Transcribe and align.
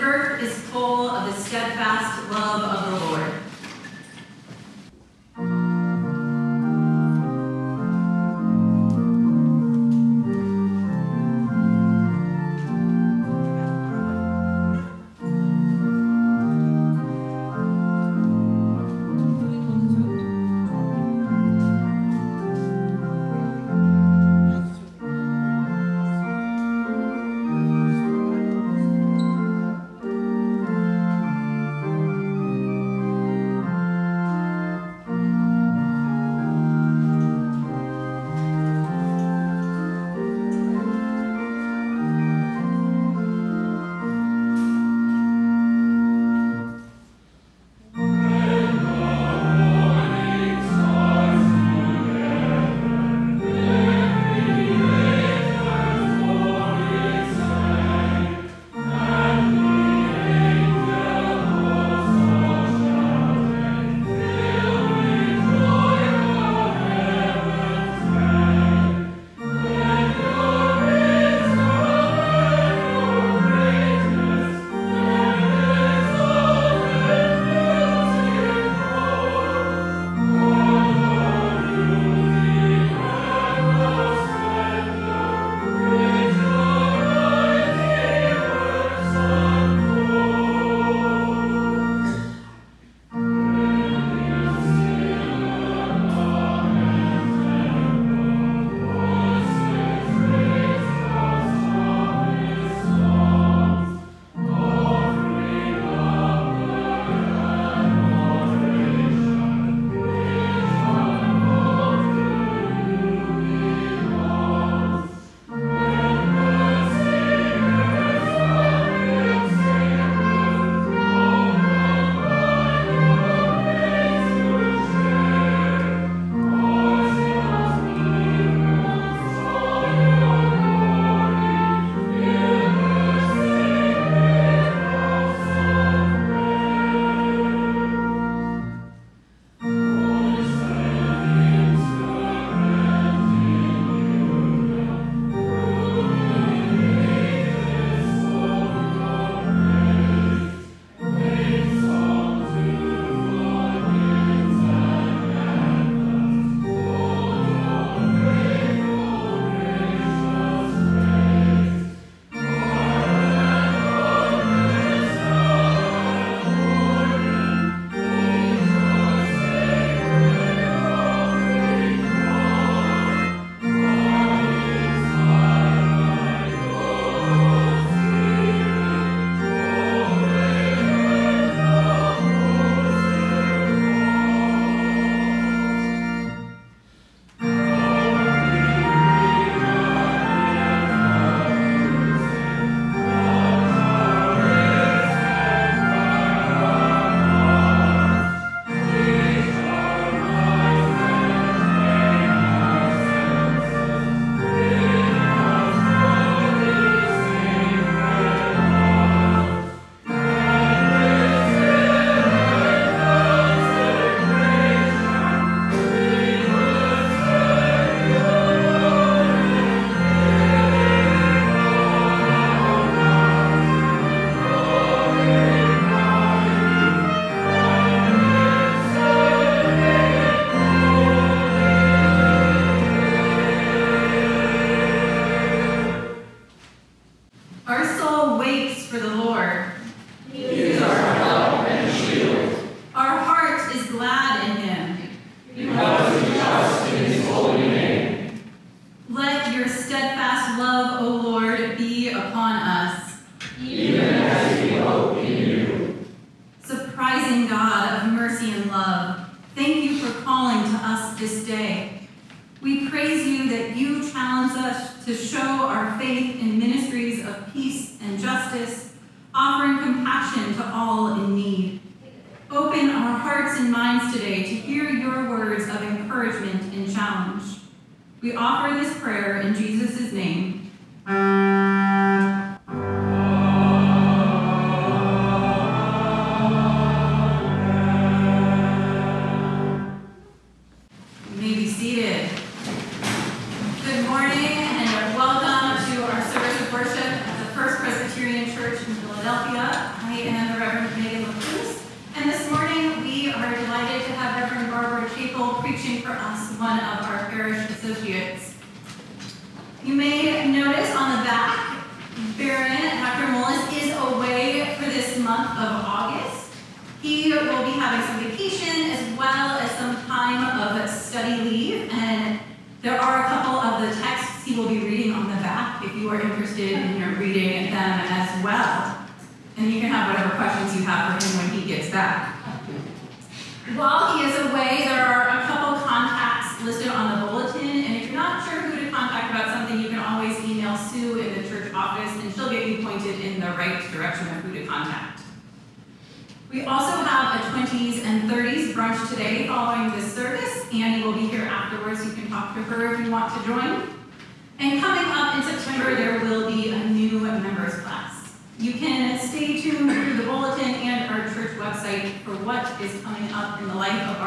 earth 0.00 0.42
is 0.42 0.52
full 0.70 1.10
of 1.10 1.26
the 1.26 1.42
steadfast 1.42 2.30
love 2.30 2.62
of 2.62 3.00
the 3.00 3.06
Lord. 3.06 3.37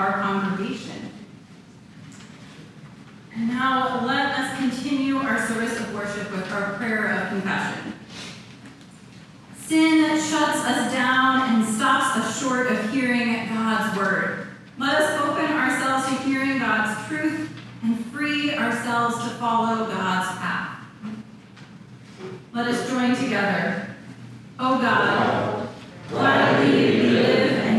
Our 0.01 0.21
congregation. 0.21 1.12
And 3.36 3.48
now 3.48 4.03
let 4.06 4.38
us 4.38 4.57
continue 4.57 5.18
our 5.18 5.48
service 5.48 5.80
of 5.80 5.94
worship 5.94 6.31
with 6.31 6.51
our 6.51 6.74
prayer 6.74 7.13
of 7.13 7.30
confession. 7.30 7.94
Sin 9.68 10.09
shuts 10.19 10.65
us 10.65 10.92
down 10.92 11.53
and 11.53 11.75
stops 11.75 12.18
us 12.18 12.42
short 12.42 12.68
of 12.68 12.92
hearing 12.92 13.48
God's 13.53 13.95
word. 13.98 14.48
Let 14.77 15.01
us 15.01 15.21
open 15.21 15.45
ourselves 15.45 16.07
to 16.07 16.24
hearing 16.24 16.59
God's 16.59 17.07
truth 17.07 17.50
and 17.83 18.06
free 18.07 18.56
ourselves 18.56 19.15
to 19.24 19.30
follow 19.36 19.86
God's 19.86 20.38
path. 20.39 20.83
Let 22.53 22.68
us 22.68 22.89
join 22.89 23.15
together. 23.15 23.95
O 24.59 24.75
oh 24.75 24.81
God, 24.81 25.69
gladly 26.09 27.01
we 27.01 27.09
live 27.12 27.70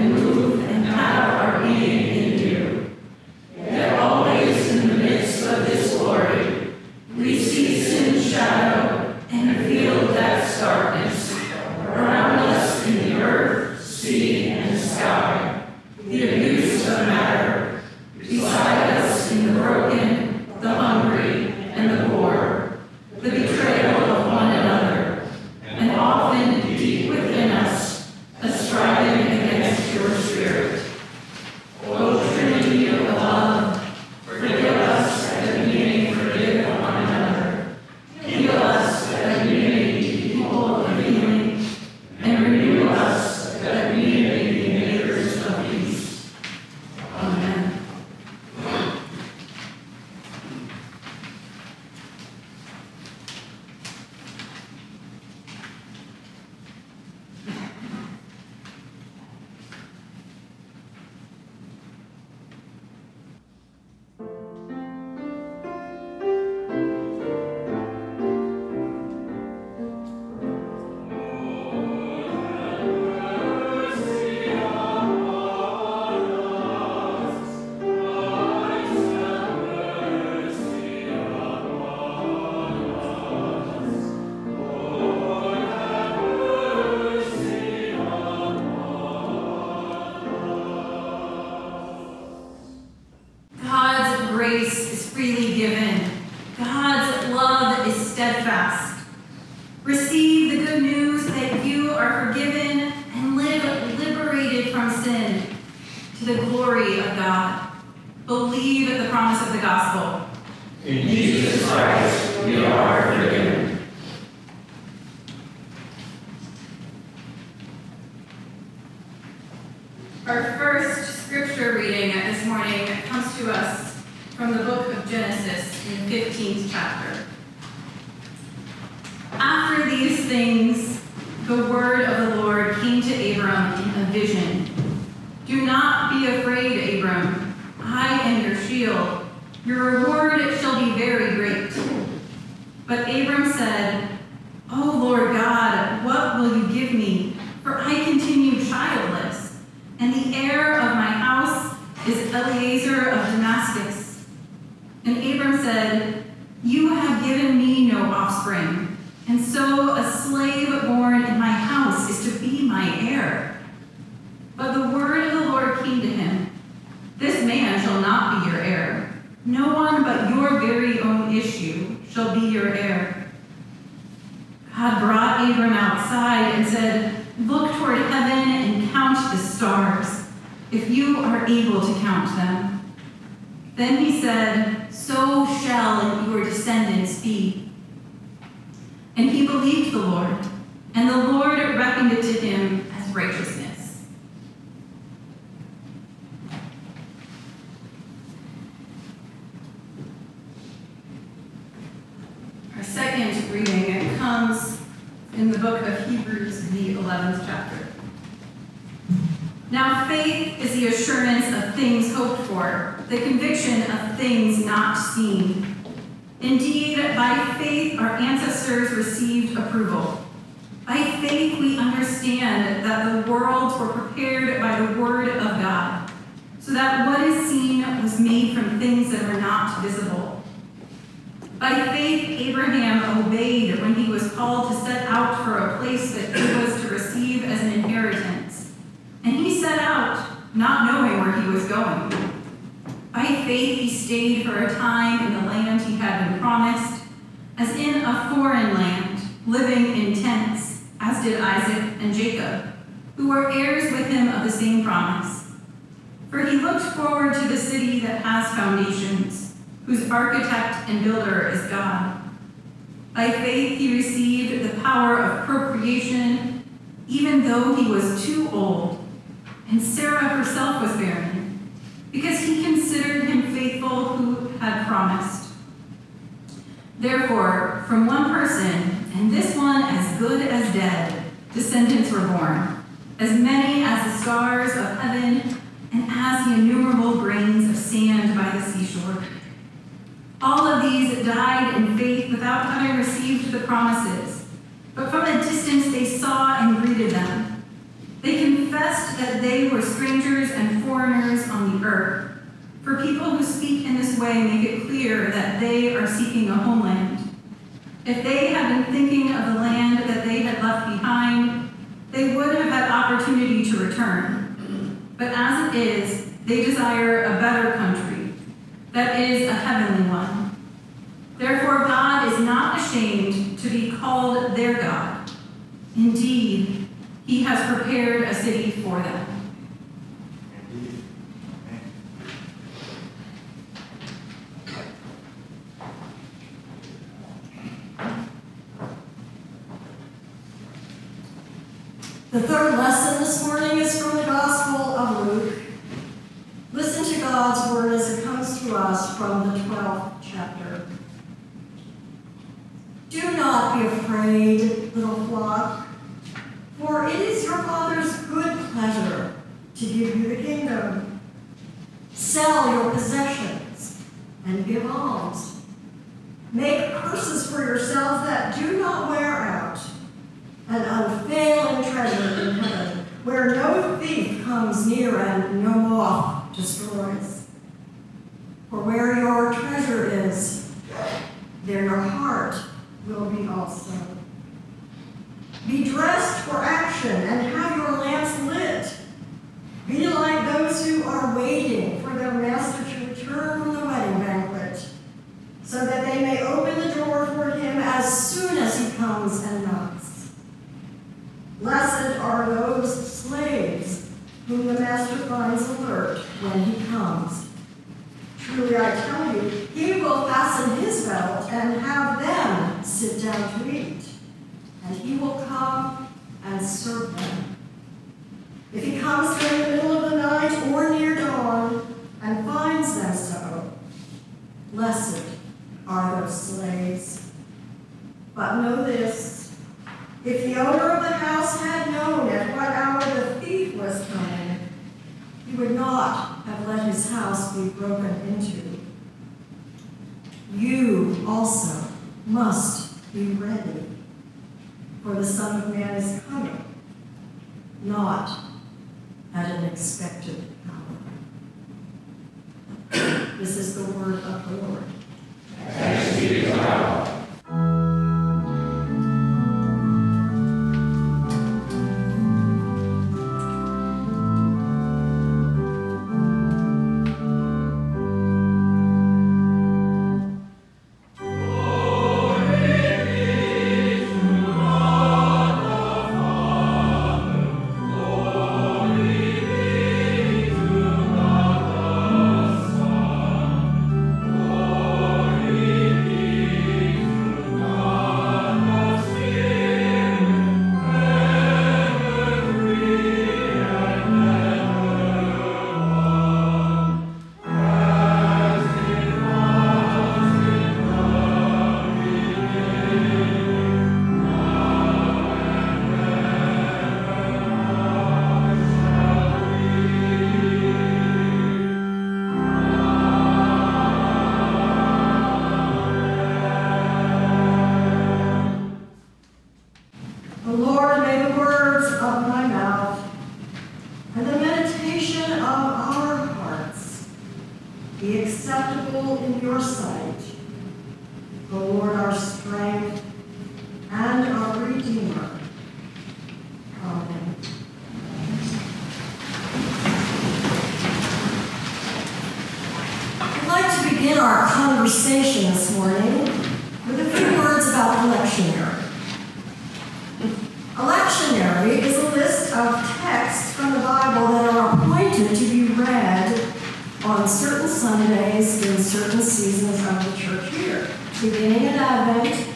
from 104.73 104.91
sin 104.91 105.43
to 106.19 106.25
the 106.25 106.43
glory 106.47 106.99
of 106.99 107.05
God. 107.17 107.71
Believe 108.27 108.91
at 108.91 109.03
the 109.03 109.09
promise 109.11 109.43
of 109.43 109.53
the 109.53 109.59
gospel. 109.59 110.27
In 110.87 111.07
Jesus 111.07 111.71
Christ, 111.71 112.45
we 112.47 112.65
are 112.65 113.03
forgiven. 113.03 113.79
Our 120.27 120.57
first 120.57 121.27
scripture 121.27 121.75
reading 121.75 122.13
this 122.13 122.47
morning 122.47 122.87
comes 123.03 123.37
to 123.39 123.53
us 123.53 124.03
from 124.37 124.57
the 124.57 124.65
book 124.65 124.97
of 124.97 125.11
Genesis 125.11 125.87
in 125.87 126.09
the 126.09 126.17
15th 126.23 126.71
chapter. 126.71 127.25
After 129.33 129.91
these 129.91 130.25
things, 130.27 131.03
the 131.47 131.57
word 131.57 132.09
of 132.09 132.29
the 132.29 132.43
Lord 132.43 132.77
came 132.77 133.03
to 133.03 133.33
Abram 133.33 133.83
in 133.83 134.01
a 134.01 134.05
vision. 134.13 134.62
Do 135.53 135.67
not 135.67 136.15
be 136.15 136.29
afraid, 136.29 136.95
Abram. 136.95 137.55
I 137.79 138.23
am 138.23 138.43
your 138.43 138.57
shield. 138.57 139.27
Your 139.67 139.99
reward 139.99 140.41
shall 140.59 140.83
be 140.83 140.99
very 140.99 141.35
great. 141.35 141.71
But 142.87 143.01
Abram 143.01 143.53
said, 143.53 144.19
O 144.73 144.99
Lord 144.99 145.37
God, 145.37 146.07
what 146.07 146.39
will 146.39 146.57
you 146.57 146.73
give 146.73 146.95
me? 146.95 147.37
For 147.63 147.77
I 147.79 148.03
continue 148.03 148.65
childless, 148.65 149.61
and 149.99 150.15
the 150.15 150.35
heir 150.35 150.73
of 150.73 150.95
my 150.95 151.11
house 151.11 151.77
is 152.09 152.33
Eliezer 152.33 153.11
of 153.11 153.27
Damascus. 153.33 154.25
And 155.05 155.19
Abram 155.19 155.59
said, 155.59 156.25
You 156.65 156.95
have 156.95 157.27
given 157.27 157.59
me 157.59 157.91
no 157.91 158.05
offspring, 158.05 158.97
and 159.29 159.39
so 159.39 159.97
a 159.97 160.11
slave 160.11 160.71
born 160.87 161.25
in 161.27 161.39
my 161.39 161.53
house 161.53 162.09
is 162.09 162.33
to 162.33 162.41
be 162.41 162.63
my 162.63 162.99
heir. 163.03 163.52
But 164.63 164.75
the 164.75 164.97
word 164.97 165.27
of 165.27 165.33
the 165.33 165.51
Lord 165.51 165.81
came 165.81 166.01
to 166.01 166.07
him 166.07 166.49
This 167.19 167.45
man 167.45 167.81
shall 167.81 168.01
not 168.01 168.45
be 168.45 168.51
your 168.53 168.61
heir. 168.61 169.13
No 169.45 169.75
one 169.75 170.05
but 170.05 170.31
your 170.31 170.61
very 170.61 171.01
own 171.01 171.37
issue 171.37 171.97
shall 172.09 172.33
be 172.33 172.47
your 172.47 172.73
heir. 172.73 173.29
God 174.73 175.01
brought 175.01 175.51
Abram 175.51 175.73
outside 175.73 176.55
and 176.55 176.65
said, 176.69 177.27
Look 177.41 177.73
toward 177.73 177.99
heaven 177.99 178.51
and 178.51 178.91
count 178.93 179.33
the 179.33 179.37
stars, 179.37 180.29
if 180.71 180.89
you 180.89 181.17
are 181.17 181.45
able 181.45 181.81
to 181.81 182.01
count 182.01 182.37
them. 182.37 182.95
Then 183.75 184.05
he 184.05 184.21
said, 184.21 184.95
So 184.95 185.45
shall 185.57 186.25
your 186.31 186.45
descendants 186.45 187.21
be. 187.21 187.69
And 189.17 189.29
he 189.29 189.45
believed 189.45 189.91
the 189.91 189.99
Lord, 189.99 190.47
and 190.95 191.09
the 191.09 191.33
Lord 191.33 191.59
reckoned 191.59 192.13
it 192.13 192.23
to 192.23 192.33
him 192.41 192.87
as 192.93 193.13
righteousness. 193.13 193.63
Our 202.83 202.89
second 203.23 203.53
reading 203.53 204.17
comes 204.17 204.81
in 205.35 205.53
the 205.53 205.59
book 205.59 205.81
of 205.83 206.09
Hebrews, 206.09 206.71
the 206.71 206.95
11th 206.95 207.47
chapter. 207.47 207.87
Now, 209.71 210.09
faith 210.09 210.59
is 210.59 210.75
the 210.75 210.89
assurance 210.89 211.47
of 211.55 211.75
things 211.77 212.13
hoped 212.13 212.43
for, 212.43 212.99
the 213.09 213.21
conviction 213.21 213.83
of 213.93 214.19
things 214.19 214.67
not 214.67 214.97
seen. 214.97 215.77
Indeed, 216.41 216.97
by 217.15 217.55
faith 217.59 218.01
our 218.01 218.17
ancestors 218.17 218.91
received 218.91 219.57
approval. 219.57 220.25
By 220.85 221.05
faith 221.21 221.61
we 221.61 221.79
understand 221.79 222.85
that 222.85 223.25
the 223.25 223.31
worlds 223.31 223.79
were 223.79 223.93
prepared 223.93 224.61
by 224.61 224.81
the 224.81 225.01
word 225.01 225.29
of 225.29 225.61
God, 225.63 226.11
so 226.59 226.73
that 226.73 227.07
what 227.07 227.21
is 227.21 227.49
seen 227.49 228.03
was 228.03 228.19
made 228.19 228.57
from 228.57 228.81
things 228.81 229.13
that 229.13 229.23
are 229.23 229.41
not 229.41 229.81
visible. 229.81 230.22
By 231.63 231.87
faith 231.93 232.29
Abraham 232.41 233.25
obeyed 233.25 233.81
when 233.81 233.95
he 233.95 234.11
was 234.11 234.33
called 234.33 234.73
to 234.73 234.81
set 234.81 235.07
out 235.07 235.45
for 235.45 235.59
a 235.59 235.79
place 235.79 236.13
that 236.17 236.35
he 236.37 236.61
was 236.61 236.83
to 236.83 236.89
receive 236.89 237.45
as 237.45 237.61
an 237.61 237.75
inheritance. 237.75 238.73
And 239.23 239.37
he 239.37 239.61
set 239.61 239.79
out, 239.79 240.27
not 240.57 240.91
knowing 240.91 241.21
where 241.21 241.41
he 241.41 241.49
was 241.49 241.65
going. 241.67 242.11
By 243.13 243.27
faith 243.47 243.79
he 243.79 243.89
stayed 243.89 244.45
for 244.45 244.65
a 244.65 244.75
time 244.75 245.25
in 245.25 245.35
the 245.35 245.47
land 245.53 245.83
he 245.83 245.95
had 245.99 246.31
been 246.31 246.41
promised, 246.41 247.05
as 247.57 247.71
in 247.77 248.03
a 248.03 248.35
foreign 248.35 248.75
land, 248.75 249.23
living 249.47 249.97
in 249.97 250.21
tents, 250.21 250.83
as 250.99 251.23
did 251.23 251.41
Isaac 251.41 251.93
and 252.01 252.13
Jacob, 252.13 252.73
who 253.17 253.29
were 253.29 253.53
heirs 253.53 253.85
with 253.93 254.09
him 254.09 254.27
of 254.31 254.43
the 254.43 254.51
same 254.51 254.83
promise. 254.83 255.53
For 256.29 256.45
he 256.45 256.57
looked 256.57 256.87
forward 256.97 257.35
to 257.35 257.47
the 257.47 257.57
city 257.57 258.01
that 258.01 258.23
has 258.23 258.53
foundations, 258.53 259.52
whose 259.87 260.11
architect 260.11 260.89
and 260.89 261.05
builder 261.05 261.49
is 261.49 261.69
God. 261.71 262.23
By 263.15 263.31
faith 263.31 263.79
he 263.79 263.97
received 263.97 264.65
the 264.65 264.81
power 264.81 265.19
of 265.19 265.47
procreation, 265.47 266.65
even 267.09 267.45
though 267.45 267.75
he 267.75 267.91
was 267.91 268.25
too 268.25 268.49
old, 268.51 269.05
and 269.69 269.81
Sarah 269.81 270.29
herself 270.29 270.83
was 270.83 270.97
barren, 270.97 271.71
because 272.11 272.41
he 272.41 272.63
considered 272.63 273.29
him 273.29 273.55
faithful 273.55 274.17
who 274.17 274.49
had 274.59 274.87
promised. 274.87 275.51
Therefore, 276.99 277.85
from 277.89 278.07
one 278.07 278.31
person, 278.31 279.07
and 279.15 279.31
this 279.31 279.57
one 279.57 279.83
as 279.83 280.19
good 280.19 280.41
as 280.43 280.73
dead, 280.73 281.25
descendants 281.53 282.11
were 282.11 282.27
born, 282.27 282.85
as 283.19 283.39
many 283.39 283.83
as 283.85 284.05
the 284.05 284.23
stars 284.23 284.71
of 284.71 284.99
heaven 284.99 285.59
and 285.93 286.07
as 286.09 286.47
the 286.47 286.55
innumerable 286.55 287.21
grains 287.21 287.69
of 287.69 287.77
sand 287.77 288.35
by 288.35 288.57
the 288.57 288.63
seashore. 288.63 289.23
All 290.45 290.67
of 290.67 290.83
these 290.83 291.25
died 291.25 291.77
in 291.77 291.97
faith 291.97 292.33
without 292.33 292.67
having 292.67 292.97
received 292.97 293.53
the 293.53 293.61
promises, 293.61 294.45
but 294.93 295.09
from 295.09 295.25
a 295.25 295.41
distance 295.41 295.93
they 295.93 296.05
saw 296.05 296.59
and 296.59 296.83
greeted 296.83 297.13
them. 297.13 297.63
They 298.23 298.43
confessed 298.43 299.19
that 299.19 299.41
they 299.41 299.69
were 299.69 299.81
strangers 299.81 300.51
and 300.51 300.83
foreigners 300.85 301.49
on 301.49 301.79
the 301.81 301.87
earth. 301.87 302.33
For 302.83 303.01
people 303.01 303.31
who 303.31 303.45
speak 303.45 303.87
in 303.87 303.97
this 303.97 304.19
way 304.19 304.43
make 304.43 304.69
it 304.69 304.83
clear 304.87 305.31
that 305.31 305.61
they 305.61 305.95
are 305.95 306.09
seeking 306.09 306.51
a 306.51 306.55
homeland. 306.55 307.19
If 308.05 308.25
they 308.25 308.49
had 308.49 308.85
been 308.85 308.93
thinking 308.93 309.33
of 309.33 309.47
the 309.47 309.61
land 309.61 309.99
that 310.09 310.25
they 310.25 310.43
had 310.43 310.61
left 310.61 310.89
behind, 310.89 311.71
they 312.11 312.35
would 312.35 312.57
have 312.57 312.65
had 312.65 312.91
opportunity 312.91 313.65
to 313.71 313.77
return. 313.77 315.15
But 315.17 315.29
as 315.29 315.73
it 315.73 315.81
is, 315.81 316.33
they 316.47 316.65
desire 316.65 317.23
a 317.23 317.41
better 317.41 317.75
country, 317.75 318.35
that 318.91 319.21
is, 319.21 319.49
a 319.49 319.53
heavenly 319.53 320.11
one. 320.11 320.32
Therefore, 321.43 321.79
God 321.89 322.33
is 322.33 322.39
not 322.39 322.79
ashamed 322.79 323.59
to 323.59 323.69
be 323.69 323.91
called 323.91 324.55
their 324.55 324.75
God. 324.81 325.29
Indeed, 325.97 326.87
He 327.27 327.43
has 327.43 327.67
prepared 327.67 328.23
a 328.23 328.33
city 328.33 328.71
for 328.71 329.01
them. 329.01 329.27
The 342.31 342.41
third 342.41 342.79
lesson 342.79 343.25
this 343.25 343.45
morning 343.45 343.79
is 343.79 344.01
from 344.01 344.17
the 344.17 344.23
Gospel 344.23 344.95
of 344.95 345.27
Luke. 345.27 345.55
Listen 346.73 347.13
to 347.13 347.21
God's 347.21 347.73
word 347.73 347.95
as 347.95 348.17
it 348.17 348.25
comes 348.25 348.61
to 348.61 348.77
us 348.77 349.19
from 349.19 349.53
the 349.53 349.59
12th 349.59 350.13
chapter. 350.23 350.87
Do 353.11 353.31
not 353.33 353.79
be 353.79 353.87
afraid, 353.89 354.95
little 354.95 355.27
flock, 355.27 355.87
for 356.81 357.07
it 357.07 357.15
is 357.17 357.45
your 357.45 357.59
Father's 357.59 358.17
good 358.21 358.57
pleasure 358.73 359.35
to 359.75 359.85
give 359.85 360.17
you 360.17 360.29
the 360.29 360.43
kingdom. 360.43 361.21
Sell 362.15 362.73
your 362.73 362.91
possessions 362.91 364.03
and 364.47 364.67
give 364.67 364.91
alms. 364.91 365.61
Make 366.53 366.91
purses 366.93 367.53
for 367.53 367.63
yourselves 367.63 368.27
that 368.27 368.59
do 368.59 368.79
not 368.79 369.11
wear 369.11 369.31
out 369.31 369.79
an 370.69 370.81
unfailing 370.81 371.93
treasure 371.93 372.49
in 372.49 372.57
heaven, 372.61 373.05
where 373.25 373.55
no 373.57 373.99
thief 373.99 374.43
comes 374.43 374.87
near 374.87 375.19
and 375.19 375.63
no 375.63 375.75
moth 375.75 376.57
destroys. 376.57 377.47
For 378.71 378.81
where 378.81 379.19
your 379.19 379.53
treasure 379.53 380.07
is, 380.07 380.73
there 381.67 381.85
your 381.85 382.01
heart 382.01 382.55
will 383.07 383.29
be 383.31 383.49
also. 383.49 383.93
Be 385.67 385.83
dressed 385.83 386.45
for 386.45 386.59
action 386.59 387.11
and 387.11 387.49
have 387.49 387.77
your 387.77 387.99
lamps 387.99 388.41
lit. 388.43 388.97
Be 389.89 390.07
like 390.07 390.57
those 390.57 390.87
who 390.87 391.03
are 391.03 391.37
waiting 391.37 392.01
for 392.01 392.11
their 392.11 392.31
master 392.31 392.85
to 392.85 393.07
return 393.07 393.63
from 393.63 393.75
the 393.75 393.85
wedding 393.85 394.21
banquet, 394.21 394.89
so 395.65 395.85
that 395.85 396.05
they 396.07 396.21
may 396.21 396.43
open 396.43 396.79
the 396.79 396.95
door 396.95 397.27
for 397.27 397.51
him 397.51 397.79
as 397.79 398.31
soon 398.31 398.57
as 398.59 398.79
he 398.79 398.97
comes 398.97 399.43
and 399.43 399.65
knocks. 399.65 400.31
Blessed 401.61 402.21
are 402.21 402.47
those 402.55 403.13
slaves 403.13 404.11
whom 404.47 404.67
the 404.67 404.75
master 404.75 405.17
finds 405.27 405.69
alert 405.71 406.19
when 406.19 406.63
he 406.65 406.85
comes. 406.87 407.49
Truly 408.39 408.77
I 408.77 408.91
tell 408.91 409.35
you, 409.35 409.49
he 409.73 410.01
will 410.01 410.27
fasten 410.27 410.77
his 410.79 411.07
belt 411.07 411.51
and 411.53 411.81
have 411.81 412.19
them 412.21 412.83
sit 412.83 413.23
down 413.23 413.61
to 413.61 413.71
eat, 413.71 414.05
and 414.85 414.97
he 414.97 415.17
will 415.17 415.45
come 415.49 416.09
If 418.73 418.85
he 418.85 419.01
comes 419.01 419.43
in 419.43 419.61
the 419.63 419.69
middle 419.69 420.05
of 420.05 420.11
the 420.13 420.17
night 420.17 420.73
or 420.73 420.91
near 420.91 421.17
dawn 421.17 421.95
and 422.23 422.47
finds 422.47 422.95
them 422.95 423.17
so, 423.17 423.73
blessed 424.73 425.25
are 425.89 426.21
those 426.21 426.41
slaves. 426.41 427.33
But 428.37 428.61
know 428.61 428.85
this 428.85 429.53
if 430.25 430.45
the 430.45 430.61
owner 430.61 430.91
of 430.91 431.03
the 431.03 431.09
house 431.09 431.61
had 431.61 431.91
known 431.91 432.29
at 432.29 432.57
what 432.57 432.69
hour 432.69 433.01
the 433.13 433.41
thief 433.41 433.75
was 433.75 434.07
coming, 434.07 434.61
he 435.49 435.57
would 435.57 435.73
not 435.73 436.45
have 436.45 436.69
let 436.69 436.87
his 436.87 437.11
house 437.11 437.57
be 437.57 437.71
broken 437.71 438.21
into. 438.29 438.79
You 440.55 441.25
also 441.27 441.89
must 442.25 443.13
be 443.13 443.33
ready, 443.33 443.92
for 445.03 445.15
the 445.15 445.25
Son 445.25 445.63
of 445.63 445.75
Man 445.75 445.97
is 445.97 446.23
coming, 446.29 446.65
not 447.83 448.39
at 449.35 449.51
an 449.51 449.65
expected 449.65 450.45
hour. 450.69 450.97
This 453.39 453.57
is 453.57 453.75
the 453.75 453.93
word 453.93 454.23
of 454.23 454.49
the 454.49 454.57
Lord. 454.67 454.85
The 520.45 520.53
Lord, 520.53 521.03
may 521.03 521.31
the 521.31 521.39
words 521.39 521.87
of 521.87 522.27
my 522.27 522.49
mouth 522.49 523.09
and 524.17 524.27
the 524.27 524.41
meditation 524.41 525.31
of 525.35 525.41
our 525.41 526.17
hearts 526.17 527.09
be 528.01 528.23
acceptable 528.25 529.25
in 529.25 529.41
your 529.41 529.61
sight, 529.61 530.19
the 531.49 531.57
Lord 531.57 531.95
our 531.95 532.13
strength 532.13 533.05
and 533.93 534.33
our 534.37 534.65
Redeemer. 534.65 535.31
Amen. 536.87 537.37
I'd 543.21 543.47
like 543.47 543.81
to 543.81 543.95
begin 543.95 544.19
our 544.19 544.49
conversation 544.49 545.53
this 545.53 545.77
morning 545.77 546.25
with 546.89 546.99
a 546.99 547.17
few 547.17 547.39
words 547.39 547.69
about 547.69 548.05
the 548.05 548.17
lectionary. 548.17 548.72
Beginning 561.23 561.69
at 561.69 561.77
Advent 561.77 562.49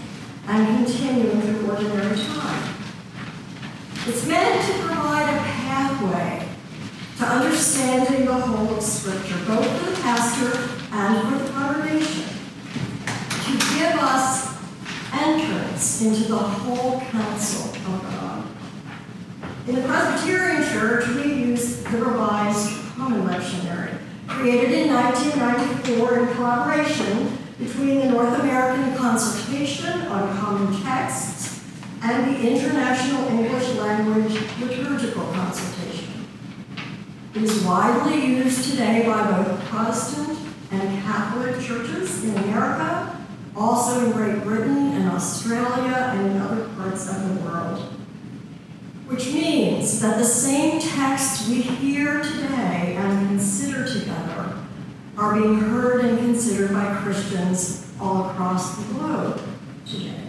and 0.49 0.85
continuing 0.85 1.40
through 1.40 1.70
ordinary 1.70 2.16
time. 2.16 2.75
It's 4.08 4.26
meant 4.26 4.66
to 4.66 4.73
provide 4.85 5.32
a 5.32 5.38
pathway 5.38 6.49
to 7.18 7.25
understanding 7.25 8.26
the 8.26 8.35
whole 8.35 8.76
of 8.76 8.82
Scripture, 8.82 9.38
both 9.46 9.70
for 9.78 9.90
the 9.90 9.96
pastor 10.02 10.68
and 10.90 11.28
for 11.28 11.44
the 11.44 11.52
congregation, 11.52 12.25
to 13.44 13.52
give 13.52 14.00
us 14.00 14.58
entrance 15.12 16.02
into 16.02 16.25
the 16.25 16.37
whole 16.37 17.00
counsel 17.02 17.70
of 17.70 18.02
God. 18.02 18.49
In 19.68 19.76
the 19.76 19.82
Presbyterian 19.82 20.64
Church, 20.73 21.06
we 21.06 21.32
use 21.35 21.85
the 21.85 21.99
Revised 21.99 22.80
Common 22.96 23.28
Lectionary, 23.28 23.96
created 24.26 24.73
in 24.73 24.92
1994 24.92 26.18
in 26.18 26.35
collaboration 26.35 27.38
between 27.58 27.95
On 29.66 30.38
Common 30.38 30.80
Texts 30.80 31.61
and 32.00 32.32
the 32.32 32.50
International 32.52 33.26
English 33.30 33.75
Language 33.75 34.40
Liturgical 34.61 35.25
Consultation. 35.32 36.25
It 37.35 37.42
is 37.42 37.64
widely 37.64 38.26
used 38.26 38.70
today 38.70 39.04
by 39.04 39.28
both 39.28 39.58
Protestant 39.64 40.38
and 40.70 41.02
Catholic 41.02 41.61
churches 41.61 42.23
in 42.23 42.37
America, 42.44 43.18
also 43.56 44.06
in 44.06 44.12
Great 44.12 44.44
Britain 44.44 44.92
and 44.92 45.11
Australia 45.11 46.12
and 46.14 46.31
in 46.31 46.37
other 46.40 46.68
parts 46.76 47.09
of 47.09 47.29
the 47.29 47.40
world. 47.42 47.81
Which 49.09 49.33
means 49.33 49.98
that 50.00 50.16
the 50.16 50.24
same 50.24 50.79
texts 50.79 51.48
we 51.48 51.62
hear 51.62 52.22
today 52.22 52.94
and 52.96 53.26
consider 53.31 53.85
together 53.85 54.59
are 55.18 55.35
being 55.35 55.59
heard 55.59 56.05
and 56.05 56.18
considered 56.18 56.72
by 56.72 56.94
Christians 57.02 57.90
all 58.00 58.31
across 58.31 58.76
the 58.76 58.94
globe 58.94 59.42
today. 59.87 60.20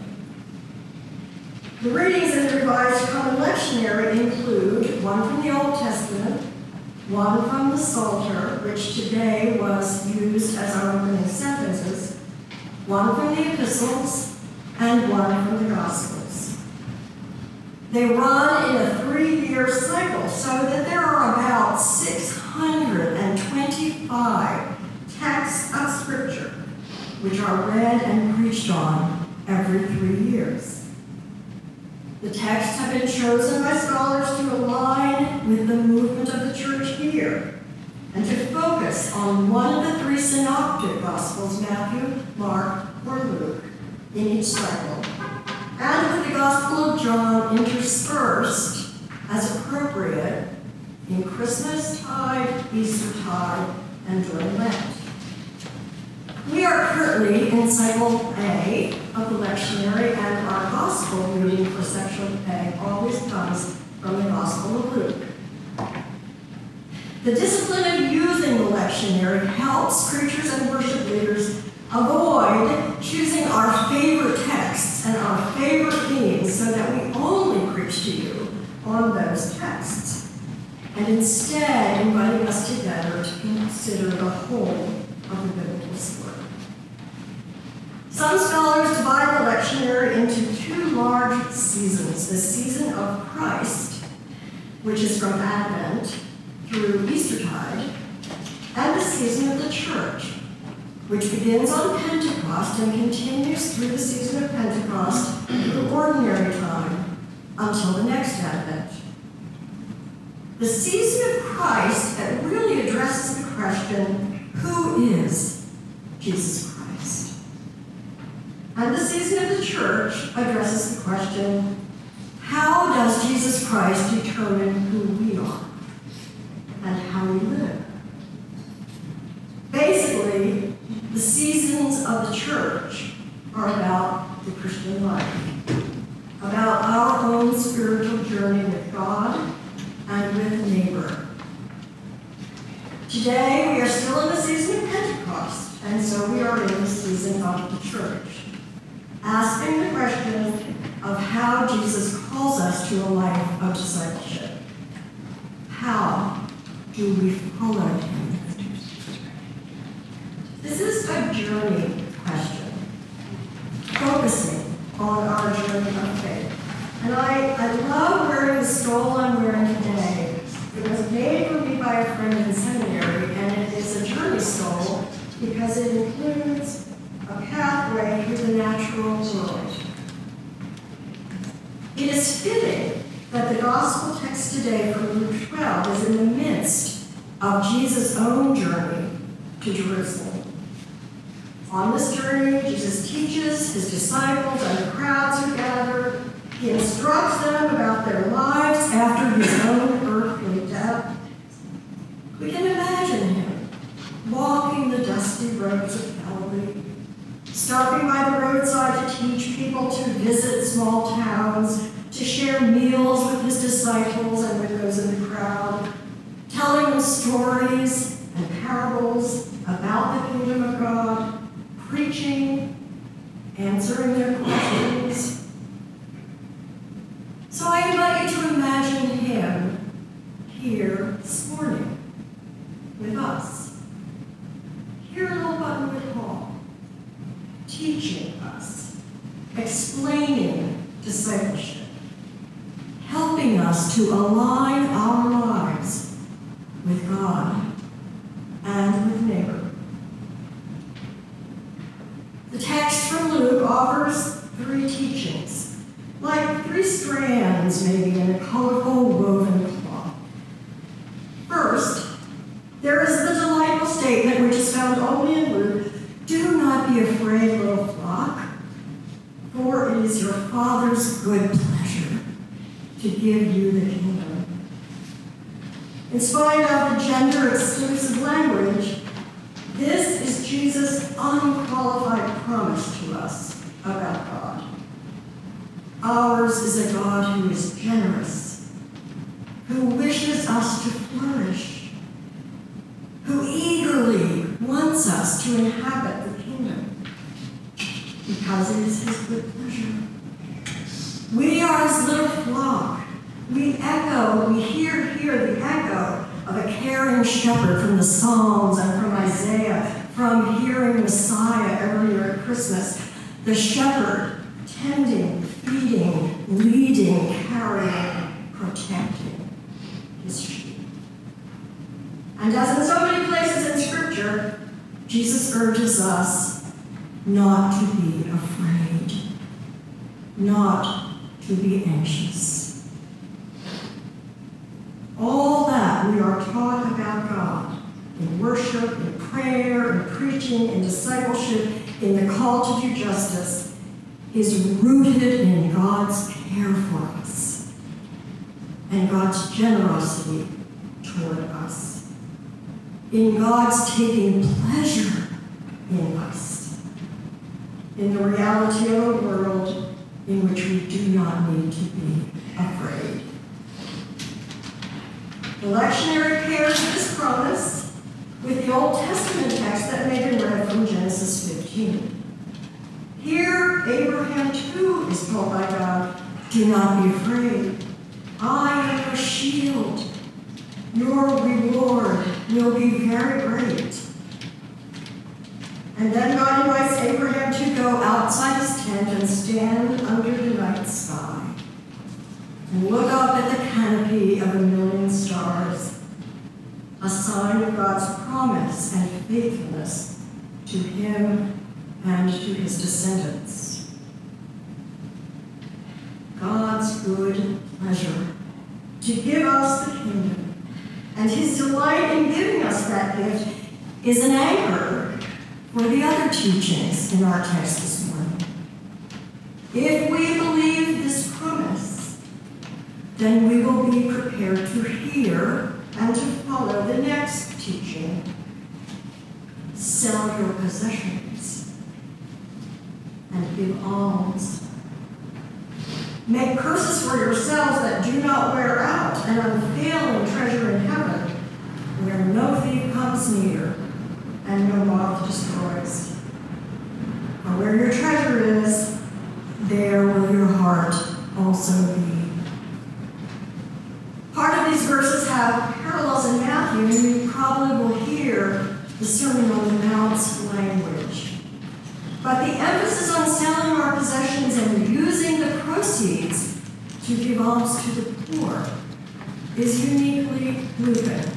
The 1.82 1.89
readings 1.89 2.36
in 2.36 2.48
the 2.48 2.60
Revised 2.60 3.10
Common 3.10 3.38
Lectionary 3.38 4.20
include 4.20 5.02
one 5.04 5.28
from 5.28 5.41
the 5.43 5.52
Old 5.52 5.80
Testament, 5.80 6.41
one 7.10 7.50
from 7.50 7.72
the 7.72 7.78
Psalter, 7.78 8.60
which 8.67 8.96
today 8.96 9.58
was 9.60 10.08
used 10.15 10.56
as 10.58 10.76
our 10.76 10.98
opening 10.98 11.26
sentences, 11.26 12.17
one 12.86 13.15
from 13.15 13.36
the 13.36 13.54
epistles, 13.54 14.39
and 14.80 15.12
one 15.12 15.46
from 15.46 15.63
the 15.63 15.70
Gospels. 15.74 16.58
They 17.91 18.06
run 18.06 18.76
in 18.76 18.82
a 18.82 19.00
three-year 19.00 19.72
cycle 19.72 20.30
so 20.30 20.50
that 20.50 20.86
there 20.86 21.00
are 21.00 21.34
about 21.34 21.78
625 21.78 24.78
texts 25.20 25.74
of 25.74 25.89
Scripture 26.02 26.54
which 27.22 27.39
are 27.39 27.70
read 27.70 28.04
and 28.04 28.36
preached 28.36 28.70
on 28.70 29.16
every 29.47 29.86
three 29.88 30.31
years. 30.31 30.89
The 32.21 32.31
texts 32.31 32.79
have 32.79 32.99
been 32.99 33.07
chosen 33.07 33.63
by 33.63 33.77
scholars 33.77 34.27
to 34.39 34.55
align 34.55 35.47
with 35.49 35.67
the 35.67 35.75
movement 35.75 36.33
of 36.33 36.47
the 36.47 36.53
church 36.53 36.99
year 36.99 37.60
and 38.13 38.25
to 38.25 38.36
focus 38.47 39.13
on 39.13 39.49
one 39.49 39.73
of 39.73 39.93
the 39.93 40.03
three 40.03 40.19
synoptic 40.19 41.01
gospels, 41.01 41.62
Matthew, 41.62 42.23
Mark, 42.36 42.88
or 43.05 43.19
Luke, 43.19 43.63
in 44.15 44.27
each 44.27 44.45
cycle, 44.45 45.03
and 45.79 46.17
with 46.17 46.27
the 46.27 46.33
Gospel 46.33 46.91
of 46.91 47.01
John 47.01 47.57
interspersed 47.57 48.95
as 49.29 49.60
appropriate 49.60 50.49
in 51.10 51.23
Christmas 51.23 52.01
tide, 52.01 52.65
Easter 52.73 53.13
tide, 53.21 53.75
and 54.07 54.25
during 54.27 54.57
Lent. 54.57 54.96
We 56.51 56.63
are 56.63 56.88
currently 56.93 57.49
in 57.49 57.69
cycle 57.69 58.33
A 58.38 58.93
of 59.15 59.29
the 59.29 59.38
lectionary, 59.45 60.15
and 60.15 60.47
our 60.47 60.71
gospel 60.71 61.19
reading 61.33 61.65
for 61.65 61.83
section 61.83 62.39
A 62.47 62.73
always 62.79 63.19
comes 63.23 63.75
from 63.99 64.23
the 64.23 64.29
Gospel 64.29 64.77
of 64.77 64.95
Luke. 64.95 65.15
The 67.25 67.33
discipline 67.33 68.05
of 68.05 68.12
using 68.13 68.60
the 68.60 68.63
lectionary 68.63 69.45
helps 69.45 70.10
preachers 70.10 70.53
and 70.53 70.69
worship 70.69 71.05
leaders 71.10 71.63
avoid 71.91 73.01
choosing 73.01 73.43
our 73.49 73.89
favorite 73.89 74.45
texts 74.45 75.05
and 75.05 75.17
our 75.17 75.51
favorite 75.51 75.99
themes 76.07 76.53
so 76.57 76.71
that 76.71 76.93
we 76.93 77.12
only 77.21 77.73
preach 77.73 78.05
to 78.05 78.12
you 78.12 78.47
on 78.86 79.13
those 79.13 79.57
texts, 79.57 80.39
and 80.95 81.10
instead 81.10 82.07
inviting 82.07 82.47
us 82.47 82.77
together 82.77 83.21
to 83.21 83.39
consider 83.41 84.12
the 84.12 84.29
whole 84.29 84.89
of 85.32 85.56
the 85.56 85.62
biblical 85.62 85.96
story. 85.96 86.34
Some 88.10 88.40
scholars 88.40 88.98
divide 88.98 89.38
the 89.38 89.52
lectionary 89.52 90.16
into 90.16 90.56
two 90.56 90.92
large 90.92 91.52
seasons 91.52 92.30
the 92.30 92.38
season 92.38 92.94
of 92.94 93.20
Christ, 93.28 94.04
which 94.84 95.02
is 95.02 95.20
from 95.20 95.34
Advent 95.34 96.20
through 96.68 97.08
Eastertide, 97.08 97.90
and 98.76 99.00
the 99.00 99.04
season 99.04 99.52
of 99.52 99.63
the 99.63 99.72
church, 99.72 100.34
which 101.08 101.30
begins 101.32 101.72
on 101.72 102.00
Pentecost 102.00 102.80
and 102.80 102.94
continues 102.94 103.76
through 103.76 103.90
the 103.90 103.98
season 103.98 104.44
of 104.44 104.52
Pentecost 104.52 105.48
through 105.48 105.90
ordinary 105.90 106.54
time 106.56 107.18
until 107.58 107.94
the 107.94 108.04
next 108.04 108.40
Advent. 108.40 108.92
The 110.60 110.66
season 110.66 111.36
of 111.36 111.44
Christ 111.44 112.18
that 112.18 112.44
really 112.44 112.88
addresses 112.88 113.46
the 113.46 113.52
question 113.52 114.27
who 114.62 115.13
is 115.13 115.70
Jesus 116.20 116.74
Christ? 116.74 117.39
And 118.76 118.93
the 118.93 119.00
season 119.00 119.46
of 119.46 119.58
the 119.58 119.63
church 119.63 120.30
addresses 120.36 120.98
the 120.98 121.04
question 121.04 121.78
how 122.41 122.93
does 122.93 123.28
Jesus 123.28 123.67
Christ 123.67 124.24
determine 124.24 124.74
who 124.74 125.02
we 125.22 125.38
are 125.38 125.65
and 126.86 126.96
how 127.10 127.26
we 127.32 127.39
live? 127.39 127.86
Basically, 129.70 130.74
the 131.12 131.20
seasons 131.20 132.06
of 132.06 132.30
the 132.30 132.34
church 132.34 133.15
are 133.54 133.67
about 133.67 134.46
the 134.46 134.52
Christian 134.52 135.06
life, 135.06 135.70
about 136.41 136.86
our 136.86 137.34
own 137.34 137.54
spiritual 137.54 138.24
journey 138.24 138.63
with 138.63 138.93
God 138.93 139.54
and 140.08 140.38
with 140.38 140.67
neighbor. 140.67 141.28
Today, 143.17 143.73
we 143.73 143.82
are 143.82 143.88
still 143.88 144.30
in 144.30 144.36
the 144.36 144.41
season 144.41 144.84
of 144.84 144.91
Pentecost, 144.91 145.84
and 145.86 146.06
so 146.06 146.32
we 146.32 146.41
are 146.43 146.62
in 146.62 146.67
the 146.67 146.86
season 146.86 147.41
of 147.41 147.71
the 147.71 147.89
church, 147.89 148.27
asking 149.23 149.86
the 149.86 149.89
question 149.89 150.75
of 151.03 151.17
how 151.17 151.67
Jesus 151.67 152.23
calls 152.27 152.62
us 152.62 152.88
to 152.89 152.95
a 153.08 153.10
life 153.10 153.63
of 153.63 153.73
discipleship. 153.73 154.51
How 155.67 156.47
do 156.93 157.15
we 157.15 157.32
follow 157.32 157.88
him? 157.88 158.39
This 160.62 160.80
is 160.80 161.10
a 161.10 161.34
journey 161.34 162.03
question, 162.23 162.71
focusing 163.95 164.75
on 164.99 165.27
our 165.27 165.53
journey 165.56 165.89
of 165.89 166.19
faith. 166.21 167.01
And 167.03 167.15
I, 167.15 167.56
I 167.58 167.73
love 167.89 168.30
wearing 168.30 168.60
the 168.60 168.65
stole 168.65 169.17
I'm 169.17 169.41
wearing 169.41 169.75
today. 169.75 170.36
It 170.77 170.88
was 170.88 171.12
made 171.12 171.47
for 171.47 171.62
me 171.62 171.77
by 171.77 172.01
a 172.01 172.15
friend 172.15 172.34
in 172.34 172.43
and 172.43 172.56
a 174.34 175.08
because 175.40 175.78
it 175.78 175.96
includes 175.96 176.90
a 177.24 177.36
pathway 177.42 178.24
through 178.26 178.48
the 178.48 178.54
natural 178.58 179.18
world. 179.18 179.72
It 181.96 182.10
is 182.10 182.42
fitting 182.42 183.04
that 183.32 183.56
the 183.56 183.62
gospel 183.62 184.20
text 184.20 184.56
today 184.56 184.94
from 184.94 185.13
Luke 185.13 185.50
12 185.50 185.88
is 185.88 186.10
in 186.10 186.18
the 186.18 186.44
midst 186.44 187.10
of 187.42 187.63
Jesus' 187.72 188.18
own 188.18 188.56
journey 188.56 189.10
to 189.62 189.74
Jerusalem. 189.74 190.44
On 191.72 191.94
this 191.94 192.16
journey, 192.16 192.62
Jesus 192.70 193.10
teaches 193.10 193.74
his 193.74 193.92
disciples 193.92 194.62
and 194.63 194.78
the 194.80 194.92
crowds 194.92 195.44
who 195.44 195.56
gather. 195.56 196.24
He 196.60 196.72
instructs 196.72 197.44
them 197.44 197.76
about 197.76 198.06
their 198.06 198.28
lives 198.28 198.92
after 198.94 199.42
his 199.42 199.66
own 199.66 200.08
earthly 200.08 200.68
death. 200.72 201.18
We 202.40 202.52
can 202.52 202.66
imagine 202.66 203.36
him 203.36 203.58
walking 204.32 204.92
the 204.92 205.06
dusty 205.06 205.58
roads 205.58 205.96
of 205.96 206.18
faithfully, 206.48 206.84
stopping 207.46 208.08
by 208.08 208.30
the 208.30 208.40
roadside 208.40 209.10
to 209.10 209.18
teach 209.18 209.56
people 209.56 209.90
to 209.90 210.10
visit 210.12 210.66
small 210.66 211.10
towns, 211.16 211.92
to 212.12 212.24
share 212.24 212.62
meals 212.62 213.26
with 213.26 213.44
his 213.44 213.62
disciples 213.62 214.44
and 214.44 214.60
with 214.60 214.82
those 214.82 215.00
in 215.00 215.22
the 215.22 215.28
crowd, 215.28 215.92
telling 216.50 216.90
them 216.90 217.02
stories 217.02 218.26
and 218.36 218.50
parables 218.62 219.54
about 219.63 220.22
the 220.22 220.38
kingdom 220.38 220.63
of 220.63 220.80
God, 220.80 221.48
preaching, 221.80 222.76
answering 223.58 224.13
their 224.13 224.40
questions. 224.40 225.48
So 227.50 227.66
I 227.68 227.90
invite 227.90 228.30
you 228.30 228.42
to 228.42 228.54
imagine 228.54 229.18
him 229.18 229.92
here 230.48 231.18
this 231.22 231.52
morning 231.52 231.98
with 233.00 233.18
us, 233.18 233.82
here 235.12 235.28
in 235.28 235.40
Old 235.40 235.60
Buttonwood 235.60 236.13
Hall, 236.13 236.52
teaching 237.68 238.34
us, 238.42 238.98
explaining 239.58 240.88
discipleship, 241.04 241.88
helping 243.08 243.60
us 243.60 243.87
to 243.97 244.13
align 244.13 244.86
our 244.91 245.27
lives 245.27 246.15
with 246.86 247.10
God 247.10 247.73
and 248.63 249.12
with 249.12 249.21
neighbor. 249.23 249.71
The 252.51 252.60
text 252.60 253.10
from 253.10 253.31
Luke 253.31 253.67
offers 253.67 254.41
three 254.57 254.88
teachings, 254.88 255.83
like 256.21 256.65
three 256.65 256.83
strands 256.83 257.88
maybe 257.88 258.19
in 258.19 258.36
a 258.36 258.39
colorful 258.39 259.05
woven 259.05 259.65
cloth. 259.81 260.13
First, 261.47 262.19
there 262.83 263.03
is 263.03 263.27
the 263.27 263.33
delightful 263.33 263.88
statement 263.88 264.41
which 264.41 264.57
is 264.57 264.75
found 264.75 265.01
only 265.01 265.43
in 265.43 265.53
Luke, 265.55 265.91
do 266.27 266.57
not 266.57 266.93
be 266.93 266.99
afraid, 266.99 267.62
little 267.62 267.88
flock, 267.88 268.47
for 269.55 269.89
it 269.89 270.05
is 270.05 270.21
your 270.21 270.33
Father's 270.33 271.23
good 271.23 271.49
pleasure 271.49 271.77
to 273.01 273.10
give 273.10 273.55
you 273.55 273.71
the 273.71 273.91
kingdom. 273.91 274.45
In 276.12 276.19
spite 276.19 276.69
of 276.71 276.97
the 276.97 277.07
gender 277.07 277.49
exclusive 277.49 278.21
language, 278.21 279.01
this 279.75 280.21
is 280.21 280.47
Jesus' 280.47 281.12
unqualified 281.17 282.29
promise 282.43 282.99
to 283.01 283.13
us 283.13 283.63
about 283.83 284.25
God. 284.25 284.63
Ours 286.03 286.57
is 286.57 286.89
a 286.89 286.93
God 286.93 287.39
who 287.39 287.49
is 287.51 287.79
generous, 287.79 288.71
who 289.67 289.86
wishes 289.86 290.47
us 290.47 290.83
to 290.83 290.89
flourish, 290.89 291.91
who 293.25 293.45
eagerly 293.47 294.45
wants 294.62 295.07
us 295.10 295.43
to 295.43 295.65
inhabit 295.65 296.31
the 296.31 296.43
kingdom 296.43 297.03
because 297.75 298.77
it 298.77 298.88
is 298.88 299.03
his 299.03 299.17
good 299.27 299.53
pleasure. 299.53 300.07
We 301.36 301.62
are 301.62 301.88
his 301.88 302.07
little 302.07 302.27
flock. 302.27 303.05
We 303.51 303.75
echo, 303.81 304.49
we 304.49 304.62
hear 304.62 305.13
here 305.13 305.45
the 305.45 305.62
echo 305.62 306.25
of 306.47 306.57
a 306.57 306.71
caring 306.71 307.23
shepherd 307.23 307.81
from 307.81 307.97
the 307.97 308.03
Psalms 308.03 308.77
and 308.77 309.01
from 309.01 309.13
Isaiah, 309.13 309.83
from 310.13 310.62
hearing 310.62 311.01
Messiah 311.01 311.91
earlier 311.91 312.31
at 312.31 312.37
Christmas. 312.47 313.12
The 313.43 313.53
shepherd 313.53 314.39
tending, 314.65 315.41
feeding, 315.41 316.45
leading, 316.47 317.43
carrying, 317.43 318.51
protecting 318.53 319.49
his 320.23 320.39
sheep. 320.39 320.77
And 322.39 322.55
as 322.55 322.77
in 322.79 322.86
so 322.86 323.01
many 323.01 323.27
places 323.27 323.67
in 323.67 323.79
Scripture, 323.79 324.62
Jesus 325.07 325.53
urges 325.57 325.99
us 325.99 326.71
not 327.25 327.77
to 327.81 328.01
be 328.01 328.29
afraid, 328.29 329.12
not 330.38 331.17
to 331.47 331.53
be 331.53 331.83
anxious. 331.83 332.88
All 335.19 335.65
that 335.67 336.13
we 336.13 336.21
are 336.21 336.39
taught 336.45 336.93
about 336.93 337.29
God 337.29 337.81
in 338.21 338.39
worship, 338.39 338.97
in 339.01 339.19
prayer, 339.19 339.91
in 339.91 340.15
preaching, 340.15 340.69
in 340.69 340.81
discipleship, 340.81 341.87
in 342.01 342.15
the 342.15 342.33
call 342.33 342.79
to 342.79 342.88
do 342.88 342.93
justice 342.93 343.75
is 344.33 344.67
rooted 344.81 345.23
in 345.23 345.73
God's 345.73 346.27
care 346.27 346.73
for 346.73 347.03
us 347.19 347.73
and 348.91 349.10
God's 349.10 349.55
generosity 349.55 350.47
toward 351.03 351.39
us, 351.39 352.12
in 353.12 353.38
God's 353.38 353.95
taking 353.95 354.43
pleasure 354.43 355.27
in 355.89 356.17
us, 356.17 356.79
in 357.97 358.13
the 358.13 358.23
reality 358.23 358.95
of 358.95 359.03
a 359.07 359.27
world 359.27 359.95
in 360.27 360.47
which 360.47 360.65
we 360.65 360.81
do 360.81 361.07
not 361.10 361.49
need 361.49 361.71
to 361.71 361.83
be 361.83 362.25
afraid. 362.57 363.21
The 365.62 365.67
lectionary 365.67 366.43
pairs 366.43 366.79
this 366.93 367.17
promise 367.17 367.87
with 368.43 368.65
the 368.65 368.73
Old 368.73 369.00
Testament 369.00 369.52
text 369.58 369.91
that 369.91 370.08
Megan 370.08 370.41
read 370.41 370.69
from 370.69 370.86
Genesis 370.86 371.54
15. 371.54 372.23
Here, 373.21 373.84
Abraham 373.88 374.54
too 374.54 375.08
is 375.10 375.30
told 375.30 375.50
by 375.50 375.62
God, 375.69 376.21
Do 376.52 376.65
not 376.67 377.04
be 377.04 377.10
afraid. 377.10 377.86
I 378.39 378.89
am 378.89 379.08
your 379.08 379.15
shield. 379.15 380.04
Your 380.93 381.26
reward 381.43 382.26
will 382.52 382.73
be 382.78 383.08
very 383.08 383.41
great. 383.47 384.02
And 385.97 386.13
then 386.13 386.38
God 386.38 386.65
invites 386.67 387.02
Abraham 387.02 387.52
to 387.54 387.76
go 387.76 387.89
outside 387.97 388.62
his 388.62 388.86
tent 388.86 389.10
and 389.10 389.28
stand 389.28 390.02
under 390.02 390.32
the 390.32 390.54
night 390.54 390.86
sky 390.86 391.54
and 392.71 392.89
look 392.89 393.12
up 393.12 393.36
at 393.36 393.58
the 393.58 393.63
canopy 393.69 394.39
of 394.39 394.56
a 394.56 394.60
million 394.60 395.10
stars, 395.10 395.96
a 397.08 397.10
sign 397.10 397.63
of 397.63 397.74
God's 397.78 398.06
promise 398.26 398.93
and 398.93 399.10
faithfulness 399.28 400.22
to 400.65 400.78
him 400.78 401.58
and 402.04 402.30
to 402.30 402.54
his 402.54 402.82
descendants. 402.82 403.96
God's 406.38 407.04
good 407.04 407.60
pleasure 407.80 408.28
to 409.02 409.13
give 409.13 409.48
us 409.48 409.86
the 409.86 409.91
kingdom 409.91 410.56
and 411.15 411.32
his 411.32 411.58
delight 411.58 412.12
in 412.17 412.34
giving 412.34 412.63
us 412.63 412.89
that 412.89 413.15
gift 413.15 413.56
is 414.04 414.26
an 414.26 414.32
anchor 414.32 415.17
for 415.72 415.84
the 415.84 416.04
other 416.04 416.30
teachings 416.30 417.13
in 417.13 417.24
our 417.24 417.41
text 417.41 417.80
this 417.80 418.13
morning. 418.13 418.41
If 419.74 420.12
we 420.12 420.38
believe 420.38 421.06
this 421.06 421.34
promise, 421.38 422.20
then 423.15 423.48
we 423.48 423.63
will 423.63 423.89
be 423.89 424.12
prepared 424.12 424.58
to 424.58 424.84
hear 424.84 425.66
and 425.97 426.15
to 426.15 426.21
follow 426.21 426.81
the 426.83 426.97
next 427.01 427.60
teaching. 427.60 428.23
Sell 429.73 430.39
your 430.39 430.53
possessions 430.53 431.75
and 433.31 433.57
give 433.57 433.83
alms. 433.83 434.67
Make 436.27 436.57
purses 436.57 437.10
for 437.10 437.17
yourselves 437.17 437.81
that 437.81 438.03
do 438.03 438.21
not 438.21 438.53
wear 438.53 438.79
out, 438.79 439.17
an 439.27 439.38
unfailing 439.39 440.29
treasure 440.31 440.71
in 440.71 440.81
heaven, 440.81 441.29
where 442.05 442.25
no 442.25 442.60
thief 442.62 442.91
comes 442.93 443.33
near 443.33 443.75
and 444.45 444.69
no 444.69 444.86
moth 444.86 445.27
destroys. 445.27 446.15
For 447.43 447.57
where 447.57 447.75
your 447.75 447.91
treasure 447.91 448.43
is, 448.43 448.99
there 449.62 450.05
will 450.05 450.31
your 450.31 450.47
heart 450.47 450.95
also 451.38 451.95
be. 451.95 452.17
Part 454.33 454.57
of 454.57 454.71
these 454.71 454.86
verses 454.86 455.27
have 455.29 455.73
parallels 455.75 456.25
and 456.80 456.94
you 456.94 457.30
probably 457.32 457.78
will 457.78 458.06
hear 458.06 458.78
the 459.00 459.06
Sermon 459.06 459.52
on 459.52 459.68
the 459.68 459.86
Mount's 459.88 460.44
language. 460.54 461.34
But 462.22 462.46
the 462.46 462.54
emphasis 462.54 463.16
on 463.16 463.28
selling 463.28 463.82
our 463.82 463.96
possessions 463.96 464.58
and 464.58 464.88
using 464.88 465.40
the 465.40 465.60
proceeds 465.62 466.62
to 467.06 467.16
give 467.16 467.42
alms 467.42 467.84
to 467.84 468.02
the 468.02 468.38
poor 468.38 468.66
is 469.58 469.92
uniquely 469.92 470.68
Lucan. 470.80 471.32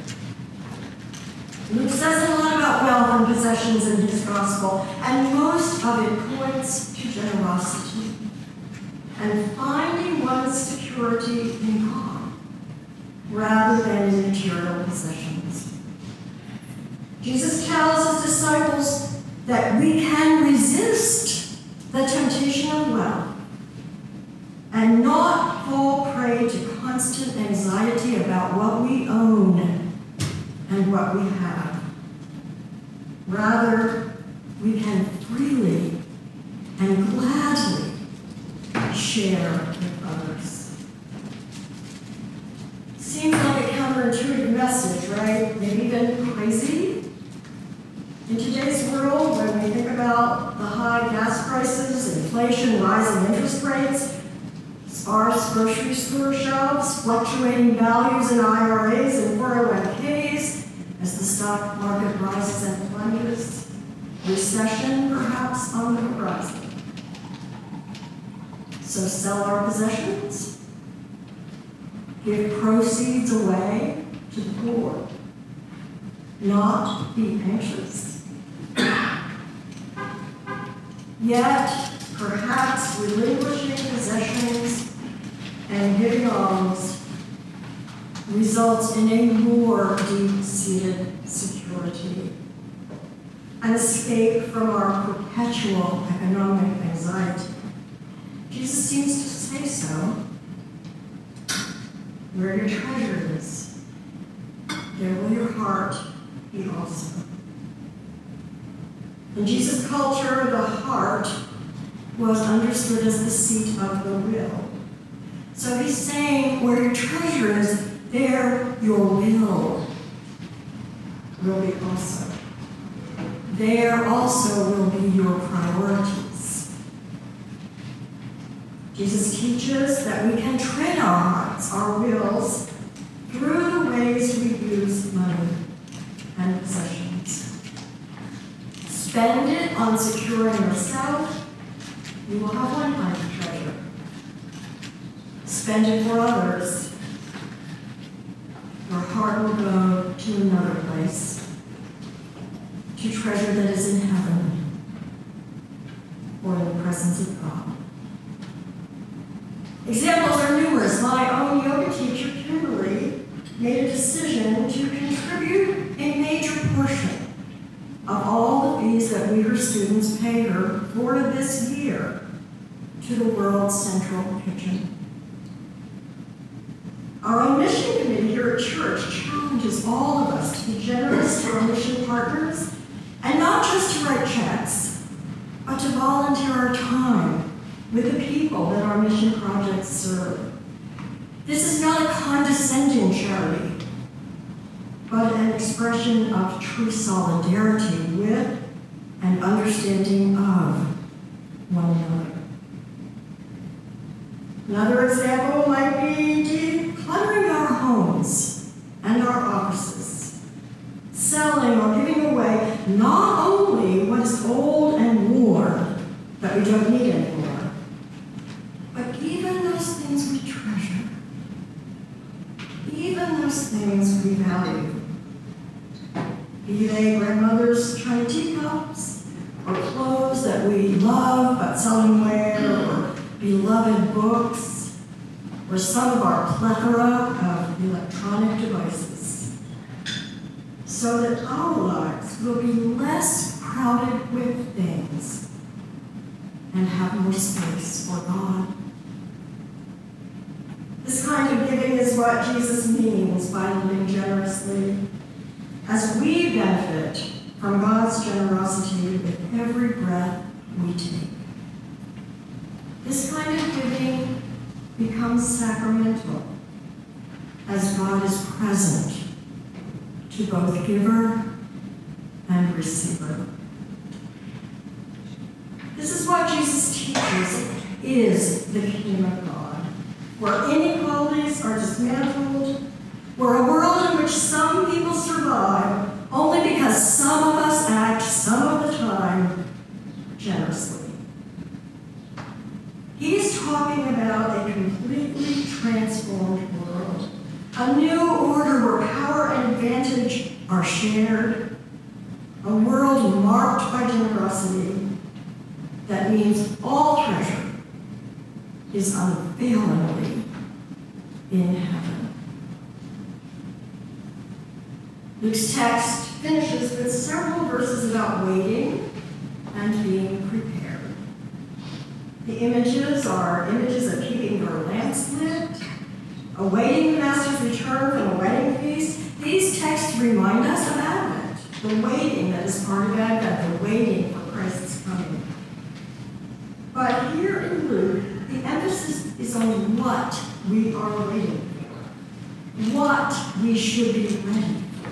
Luke 1.73 1.89
says 1.89 2.29
a 2.29 2.35
lot 2.35 2.55
about 2.55 2.83
wealth 2.83 3.21
and 3.21 3.35
possessions 3.35 3.87
in 3.87 4.07
his 4.07 4.25
gospel, 4.25 4.85
and 5.01 5.33
most 5.33 5.83
of 5.85 6.05
it 6.05 6.37
points 6.37 6.93
to 6.95 7.07
generosity 7.09 8.13
and 9.19 9.51
finding 9.53 10.25
one's 10.25 10.57
security 10.57 11.51
in 11.51 11.89
God 11.89 12.10
rather 13.31 13.83
than 13.83 14.13
in 14.13 14.29
material 14.29 14.83
possessions. 14.83 15.77
Jesus 17.21 17.67
tells 17.67 18.21
his 18.21 18.31
disciples 18.31 19.21
that 19.45 19.79
we 19.79 20.01
can 20.01 20.43
resist 20.43 21.57
the 21.91 22.05
temptation 22.05 22.71
of 22.71 22.91
wealth 22.93 23.35
and 24.73 25.03
not 25.03 25.65
fall 25.65 26.13
prey 26.13 26.47
to 26.47 26.77
constant 26.79 27.37
anxiety 27.37 28.17
about 28.17 28.55
what 28.55 28.81
we 28.81 29.07
own 29.07 29.91
and 30.69 30.91
what 30.91 31.15
we 31.15 31.21
have. 31.21 31.83
Rather, 33.27 34.13
we 34.61 34.79
can 34.79 35.05
freely 35.05 35.97
and 36.79 37.09
gladly 37.09 37.91
share 38.93 39.51
with 39.51 40.05
others. 40.05 40.50
Seems 43.21 43.35
like 43.35 43.65
a 43.65 43.67
counterintuitive 43.67 44.49
message, 44.49 45.07
right? 45.09 45.55
Maybe 45.61 45.83
even 45.83 46.25
crazy. 46.31 47.03
In 48.27 48.35
today's 48.35 48.89
world, 48.89 49.37
when 49.37 49.61
we 49.61 49.69
think 49.69 49.91
about 49.91 50.57
the 50.57 50.65
high 50.65 51.07
gas 51.11 51.47
prices, 51.47 52.17
inflation, 52.17 52.81
rising 52.81 53.31
interest 53.31 53.63
rates, 53.63 54.19
sparse 54.87 55.53
grocery 55.53 55.93
store 55.93 56.33
shelves, 56.33 57.03
fluctuating 57.03 57.75
values 57.75 58.31
in 58.31 58.39
IRAs 58.39 59.19
and 59.19 59.39
401ks, 59.39 60.67
as 61.03 61.19
the 61.19 61.23
stock 61.23 61.77
market 61.77 62.19
rises 62.21 62.63
and 62.69 62.91
plunges, 62.91 63.71
recession 64.25 65.09
perhaps 65.11 65.75
on 65.75 65.93
the 65.93 66.01
horizon. 66.01 66.59
So 68.81 69.01
sell 69.01 69.43
our 69.43 69.67
possessions, 69.67 70.60
give 72.23 72.59
proceeds 72.59 73.31
away 73.33 74.05
to 74.33 74.41
the 74.41 74.61
poor, 74.61 75.07
not 76.39 77.15
be 77.15 77.41
anxious. 77.43 78.27
Yet, 81.21 81.91
perhaps 82.17 82.99
relinquishing 82.99 83.95
possessions 83.95 84.95
and 85.69 85.97
giving 85.99 86.27
alms 86.27 87.05
results 88.29 88.95
in 88.97 89.11
a 89.11 89.33
more 89.33 89.95
deep-seated 90.09 91.27
security, 91.27 92.31
an 93.61 93.73
escape 93.73 94.43
from 94.45 94.69
our 94.69 95.05
perpetual 95.05 96.07
economic 96.15 96.83
anxiety. 96.85 97.53
Jesus 98.49 98.89
seems 98.89 99.23
to 99.23 99.29
say 99.29 99.65
so. 99.65 100.30
Where 102.33 102.55
your 102.55 102.69
treasure 102.69 103.35
is, 103.35 103.83
there 104.97 105.13
will 105.15 105.31
your 105.31 105.51
heart 105.51 105.95
be 106.51 106.69
also. 106.69 107.23
In 109.35 109.45
Jesus' 109.45 109.87
culture, 109.87 110.49
the 110.49 110.61
heart 110.61 111.27
was 112.17 112.41
understood 112.41 113.07
as 113.07 113.23
the 113.23 113.31
seat 113.31 113.79
of 113.81 114.03
the 114.03 114.11
will. 114.11 114.65
So 115.53 115.77
he's 115.77 115.97
saying, 115.97 116.63
where 116.63 116.81
your 116.81 116.93
treasure 116.93 117.57
is, 117.59 117.91
there 118.11 118.75
your 118.81 118.99
will 118.99 119.87
will 121.43 121.61
be 121.61 121.73
also. 121.85 122.31
There 123.53 124.05
also 124.05 124.71
will 124.71 124.89
be 124.89 125.09
your 125.09 125.39
priorities. 125.39 126.20
Jesus 128.93 129.39
teaches 129.39 130.03
that 130.05 130.25
we 130.25 130.41
can 130.41 130.57
train 130.57 130.97
our 130.97 131.19
hearts, 131.19 131.73
our 131.73 131.99
wills, 131.99 132.69
through 133.29 133.85
the 133.85 133.89
ways 133.89 134.37
we 134.37 134.49
use 134.67 135.13
money 135.13 135.47
and 136.37 136.59
possessions. 136.59 137.61
Spend 138.87 139.49
it 139.49 139.77
on 139.77 139.97
securing 139.97 140.53
yourself, 140.53 141.47
you 142.29 142.39
will 142.39 142.49
have 142.49 142.73
one 142.73 142.93
kind 142.93 143.15
of 143.15 143.41
treasure. 143.41 143.73
Spend 145.45 145.87
it 145.87 146.05
for 146.05 146.19
others, 146.19 146.93
your 148.89 148.99
heart 148.99 149.43
will 149.43 149.55
go 149.55 150.13
to 150.17 150.35
another 150.35 150.81
place, 150.81 151.47
to 152.97 153.11
treasure 153.11 153.53
that 153.53 153.69
is 153.71 153.95
in 153.95 154.01
heaven 154.01 154.81
or 156.45 156.55
in 156.55 156.77
the 156.77 156.83
presence 156.83 157.21
of 157.21 157.41
God. 157.41 157.80
Examples 159.91 160.39
are 160.39 160.61
numerous. 160.61 161.01
My 161.01 161.41
own 161.41 161.65
yoga 161.65 161.93
teacher, 161.93 162.29
Kimberly, 162.43 163.25
made 163.59 163.83
a 163.83 163.91
decision 163.91 164.69
to 164.69 164.89
contribute 164.89 165.99
a 165.99 166.21
major 166.21 166.57
portion 166.75 167.09
of 168.07 168.25
all 168.25 168.77
the 168.77 168.83
fees 168.83 169.11
that 169.11 169.33
we, 169.33 169.41
her 169.41 169.57
students, 169.57 170.17
pay 170.21 170.43
her 170.43 170.79
for 170.95 171.19
this 171.33 171.71
year 171.71 172.25
to 173.05 173.15
the 173.15 173.25
World 173.31 173.69
Central 173.69 174.41
Kitchen. 174.45 174.97
Our 177.21 177.41
own 177.41 177.59
mission 177.59 178.01
committee 178.01 178.29
here 178.29 178.51
at 178.51 178.63
church 178.63 179.25
challenges 179.25 179.85
all 179.85 180.19
of 180.19 180.29
us 180.35 180.65
to 180.65 180.71
be 180.71 180.81
generous 180.81 181.43
to 181.43 181.51
our 181.51 181.61
mission 181.63 182.05
partners 182.05 182.73
and 183.23 183.39
not 183.39 183.65
just 183.65 183.99
to 183.99 184.05
write 184.05 184.25
checks, 184.25 185.05
but 185.65 185.77
to 185.79 185.89
volunteer 185.89 186.51
our 186.51 186.73
time 186.73 187.40
with 187.91 188.13
the 188.13 188.23
people 188.25 188.69
that 188.69 188.83
our 188.83 188.97
mission 188.97 189.33
projects 189.33 189.89
serve. 189.89 190.53
This 191.45 191.73
is 191.73 191.81
not 191.81 192.01
a 192.01 192.13
condescending 192.13 193.13
charity, 193.13 193.85
but 195.09 195.33
an 195.33 195.51
expression 195.51 196.33
of 196.33 196.61
true 196.61 196.89
solidarity 196.89 197.97
with 198.15 198.63
and 199.21 199.43
understanding 199.43 200.37
of 200.37 200.87
one 201.69 201.91
another. 201.91 202.31
Another 204.69 205.07
example 205.07 205.69
might 205.69 206.15
be 206.15 206.43
decluttering 206.43 207.53
our 207.53 207.67
homes 207.67 208.73
and 209.03 209.21
our 209.23 209.45
offices, 209.45 210.45
selling 211.11 211.79
or 211.79 212.05
giving 212.05 212.27
away 212.27 212.77
not 212.87 213.47
only 213.47 214.09
what 214.09 214.21
is 214.21 214.45
old 214.45 214.95
and 215.01 215.29
worn 215.29 215.97
that 216.39 216.57
we 216.57 216.63
don't 216.63 216.89
need 216.89 217.13
anymore, 217.13 217.50
things 220.11 220.43
we 220.43 220.51
treasure, 220.51 221.09
even 222.93 223.41
those 223.41 223.69
things 223.69 224.25
we 224.25 224.33
value. 224.33 224.95
Be 226.67 226.87
they 226.87 227.17
grandmother's 227.17 228.03
china 228.03 228.25
teacups, 228.25 229.27
or 229.65 229.73
clothes 229.73 230.43
that 230.43 230.67
we 230.67 230.89
love 230.95 231.59
but 231.59 231.77
seldom 231.77 232.25
wear, 232.25 232.59
or 232.89 233.15
beloved 233.39 234.13
books, 234.13 234.99
or 235.69 235.77
some 235.77 236.17
of 236.17 236.23
our 236.23 236.57
plethora 236.57 237.37
of 237.41 237.83
electronic 237.83 238.59
devices, 238.59 239.57
so 240.85 241.21
that 241.21 241.45
our 241.45 241.77
lives 241.77 242.41
will 242.41 242.61
be 242.61 242.73
less 242.73 243.61
crowded 243.61 244.33
with 244.33 244.75
things 244.75 245.49
and 246.73 246.87
have 246.87 247.19
more 247.21 247.31
space 247.31 248.09
for 248.09 248.19
God. 248.25 248.80
This 251.11 251.25
kind 251.25 251.59
of 251.59 251.69
giving 251.69 251.97
is 251.97 252.17
what 252.17 252.45
Jesus 252.45 252.87
means 252.87 253.51
by 253.51 253.69
living 253.83 254.07
generously, 254.07 254.97
as 255.89 256.17
we 256.21 256.57
benefit 256.57 257.17
from 257.59 257.81
God's 257.81 258.23
generosity 258.23 259.17
with 259.17 259.59
every 259.59 259.89
breath 259.89 260.41
we 260.81 260.93
take. 260.93 261.27
This 263.03 263.35
kind 263.35 263.59
of 263.59 263.75
giving 263.75 264.41
becomes 264.97 265.59
sacramental 265.59 266.43
as 267.67 267.97
God 267.97 268.23
is 268.23 268.45
present 268.51 269.27
to 270.29 270.43
both 270.45 270.87
giver 270.87 271.43
and 272.47 272.73
receiver. 272.73 273.47
This 275.97 276.21
is 276.21 276.25
what 276.25 276.49
Jesus 276.49 277.05
teaches 277.05 277.69
is 278.01 278.71
the 278.71 278.79
kingdom 278.79 279.25
of 279.25 279.45
God, 279.45 279.60
where 280.41 280.71
inequalities 280.71 281.63
are 281.63 281.75
dismantled, 281.75 282.77
where 283.37 283.57
a 283.57 283.63
world 283.63 284.09
in 284.09 284.23
which 284.23 284.31
some 284.31 284.91
people 284.91 285.13
survive 285.13 286.09
only 286.31 286.67
because 286.67 287.13
some 287.15 287.49
of 287.49 287.55
us 287.63 287.87
act 287.91 288.23
some 288.23 288.67
of 288.67 288.91
the 288.91 288.97
time 288.97 289.65
generously. 290.39 291.11
He's 293.19 293.59
talking 293.63 294.15
about 294.15 294.67
a 294.67 294.73
completely 294.73 295.63
transformed 295.79 296.87
world, 296.87 297.29
a 297.77 297.95
new 297.95 298.35
order 298.35 298.83
where 298.83 299.07
power 299.09 299.53
and 299.53 299.75
advantage 299.75 300.53
are 300.71 300.83
shared, 300.83 301.77
a 302.65 302.75
world 302.75 303.43
marked 303.43 303.91
by 303.91 304.07
generosity 304.07 305.07
that 306.07 306.31
means 306.31 306.77
all 306.83 307.25
treasure 307.25 307.71
is 308.93 309.15
unfailingly 309.15 310.30
in 311.51 311.75
heaven. 311.75 312.33
Luke's 315.41 315.73
text 315.73 316.29
finishes 316.35 316.91
with 316.91 317.11
several 317.11 317.65
verses 317.65 318.11
about 318.11 318.47
waiting 318.47 319.09
and 319.75 320.03
being 320.03 320.47
prepared. 320.49 321.15
The 322.45 322.57
images 322.59 323.25
are 323.25 323.67
images 323.69 324.13
of 324.13 324.23
keeping 324.23 324.59
your 324.59 324.83
lamps 324.83 325.33
lit, 325.33 325.69
awaiting 326.57 327.13
the 327.13 327.19
Master's 327.19 327.69
return 327.69 328.11
from 328.11 328.31
a 328.31 328.37
wedding 328.37 328.77
feast. 328.77 329.41
These 329.41 329.79
texts 329.79 330.17
remind 330.19 330.65
us 330.65 330.89
of 330.89 330.97
Advent, 330.97 331.57
the 331.81 332.07
waiting 332.07 332.51
that 332.51 332.65
is 332.65 332.85
part 332.85 333.09
of 333.09 333.19
Advent, 333.19 333.79
the 333.79 333.83
waiting 333.83 334.33
for 334.33 334.51
Christ's 334.51 335.03
coming. 335.03 335.41
But 336.93 337.33
here 337.35 337.59
in 337.59 337.87
Luke, 337.87 338.23
the 338.47 338.63
emphasis 338.67 339.39
is 339.39 339.55
on 339.55 339.97
what 339.97 340.39
we 340.69 340.93
are 340.93 341.27
waiting 341.29 341.57
for, 341.57 342.97
what 342.97 343.35
we 343.61 343.77
should 343.77 344.13
be 344.13 344.27
ready 344.27 344.61
for. 344.61 345.11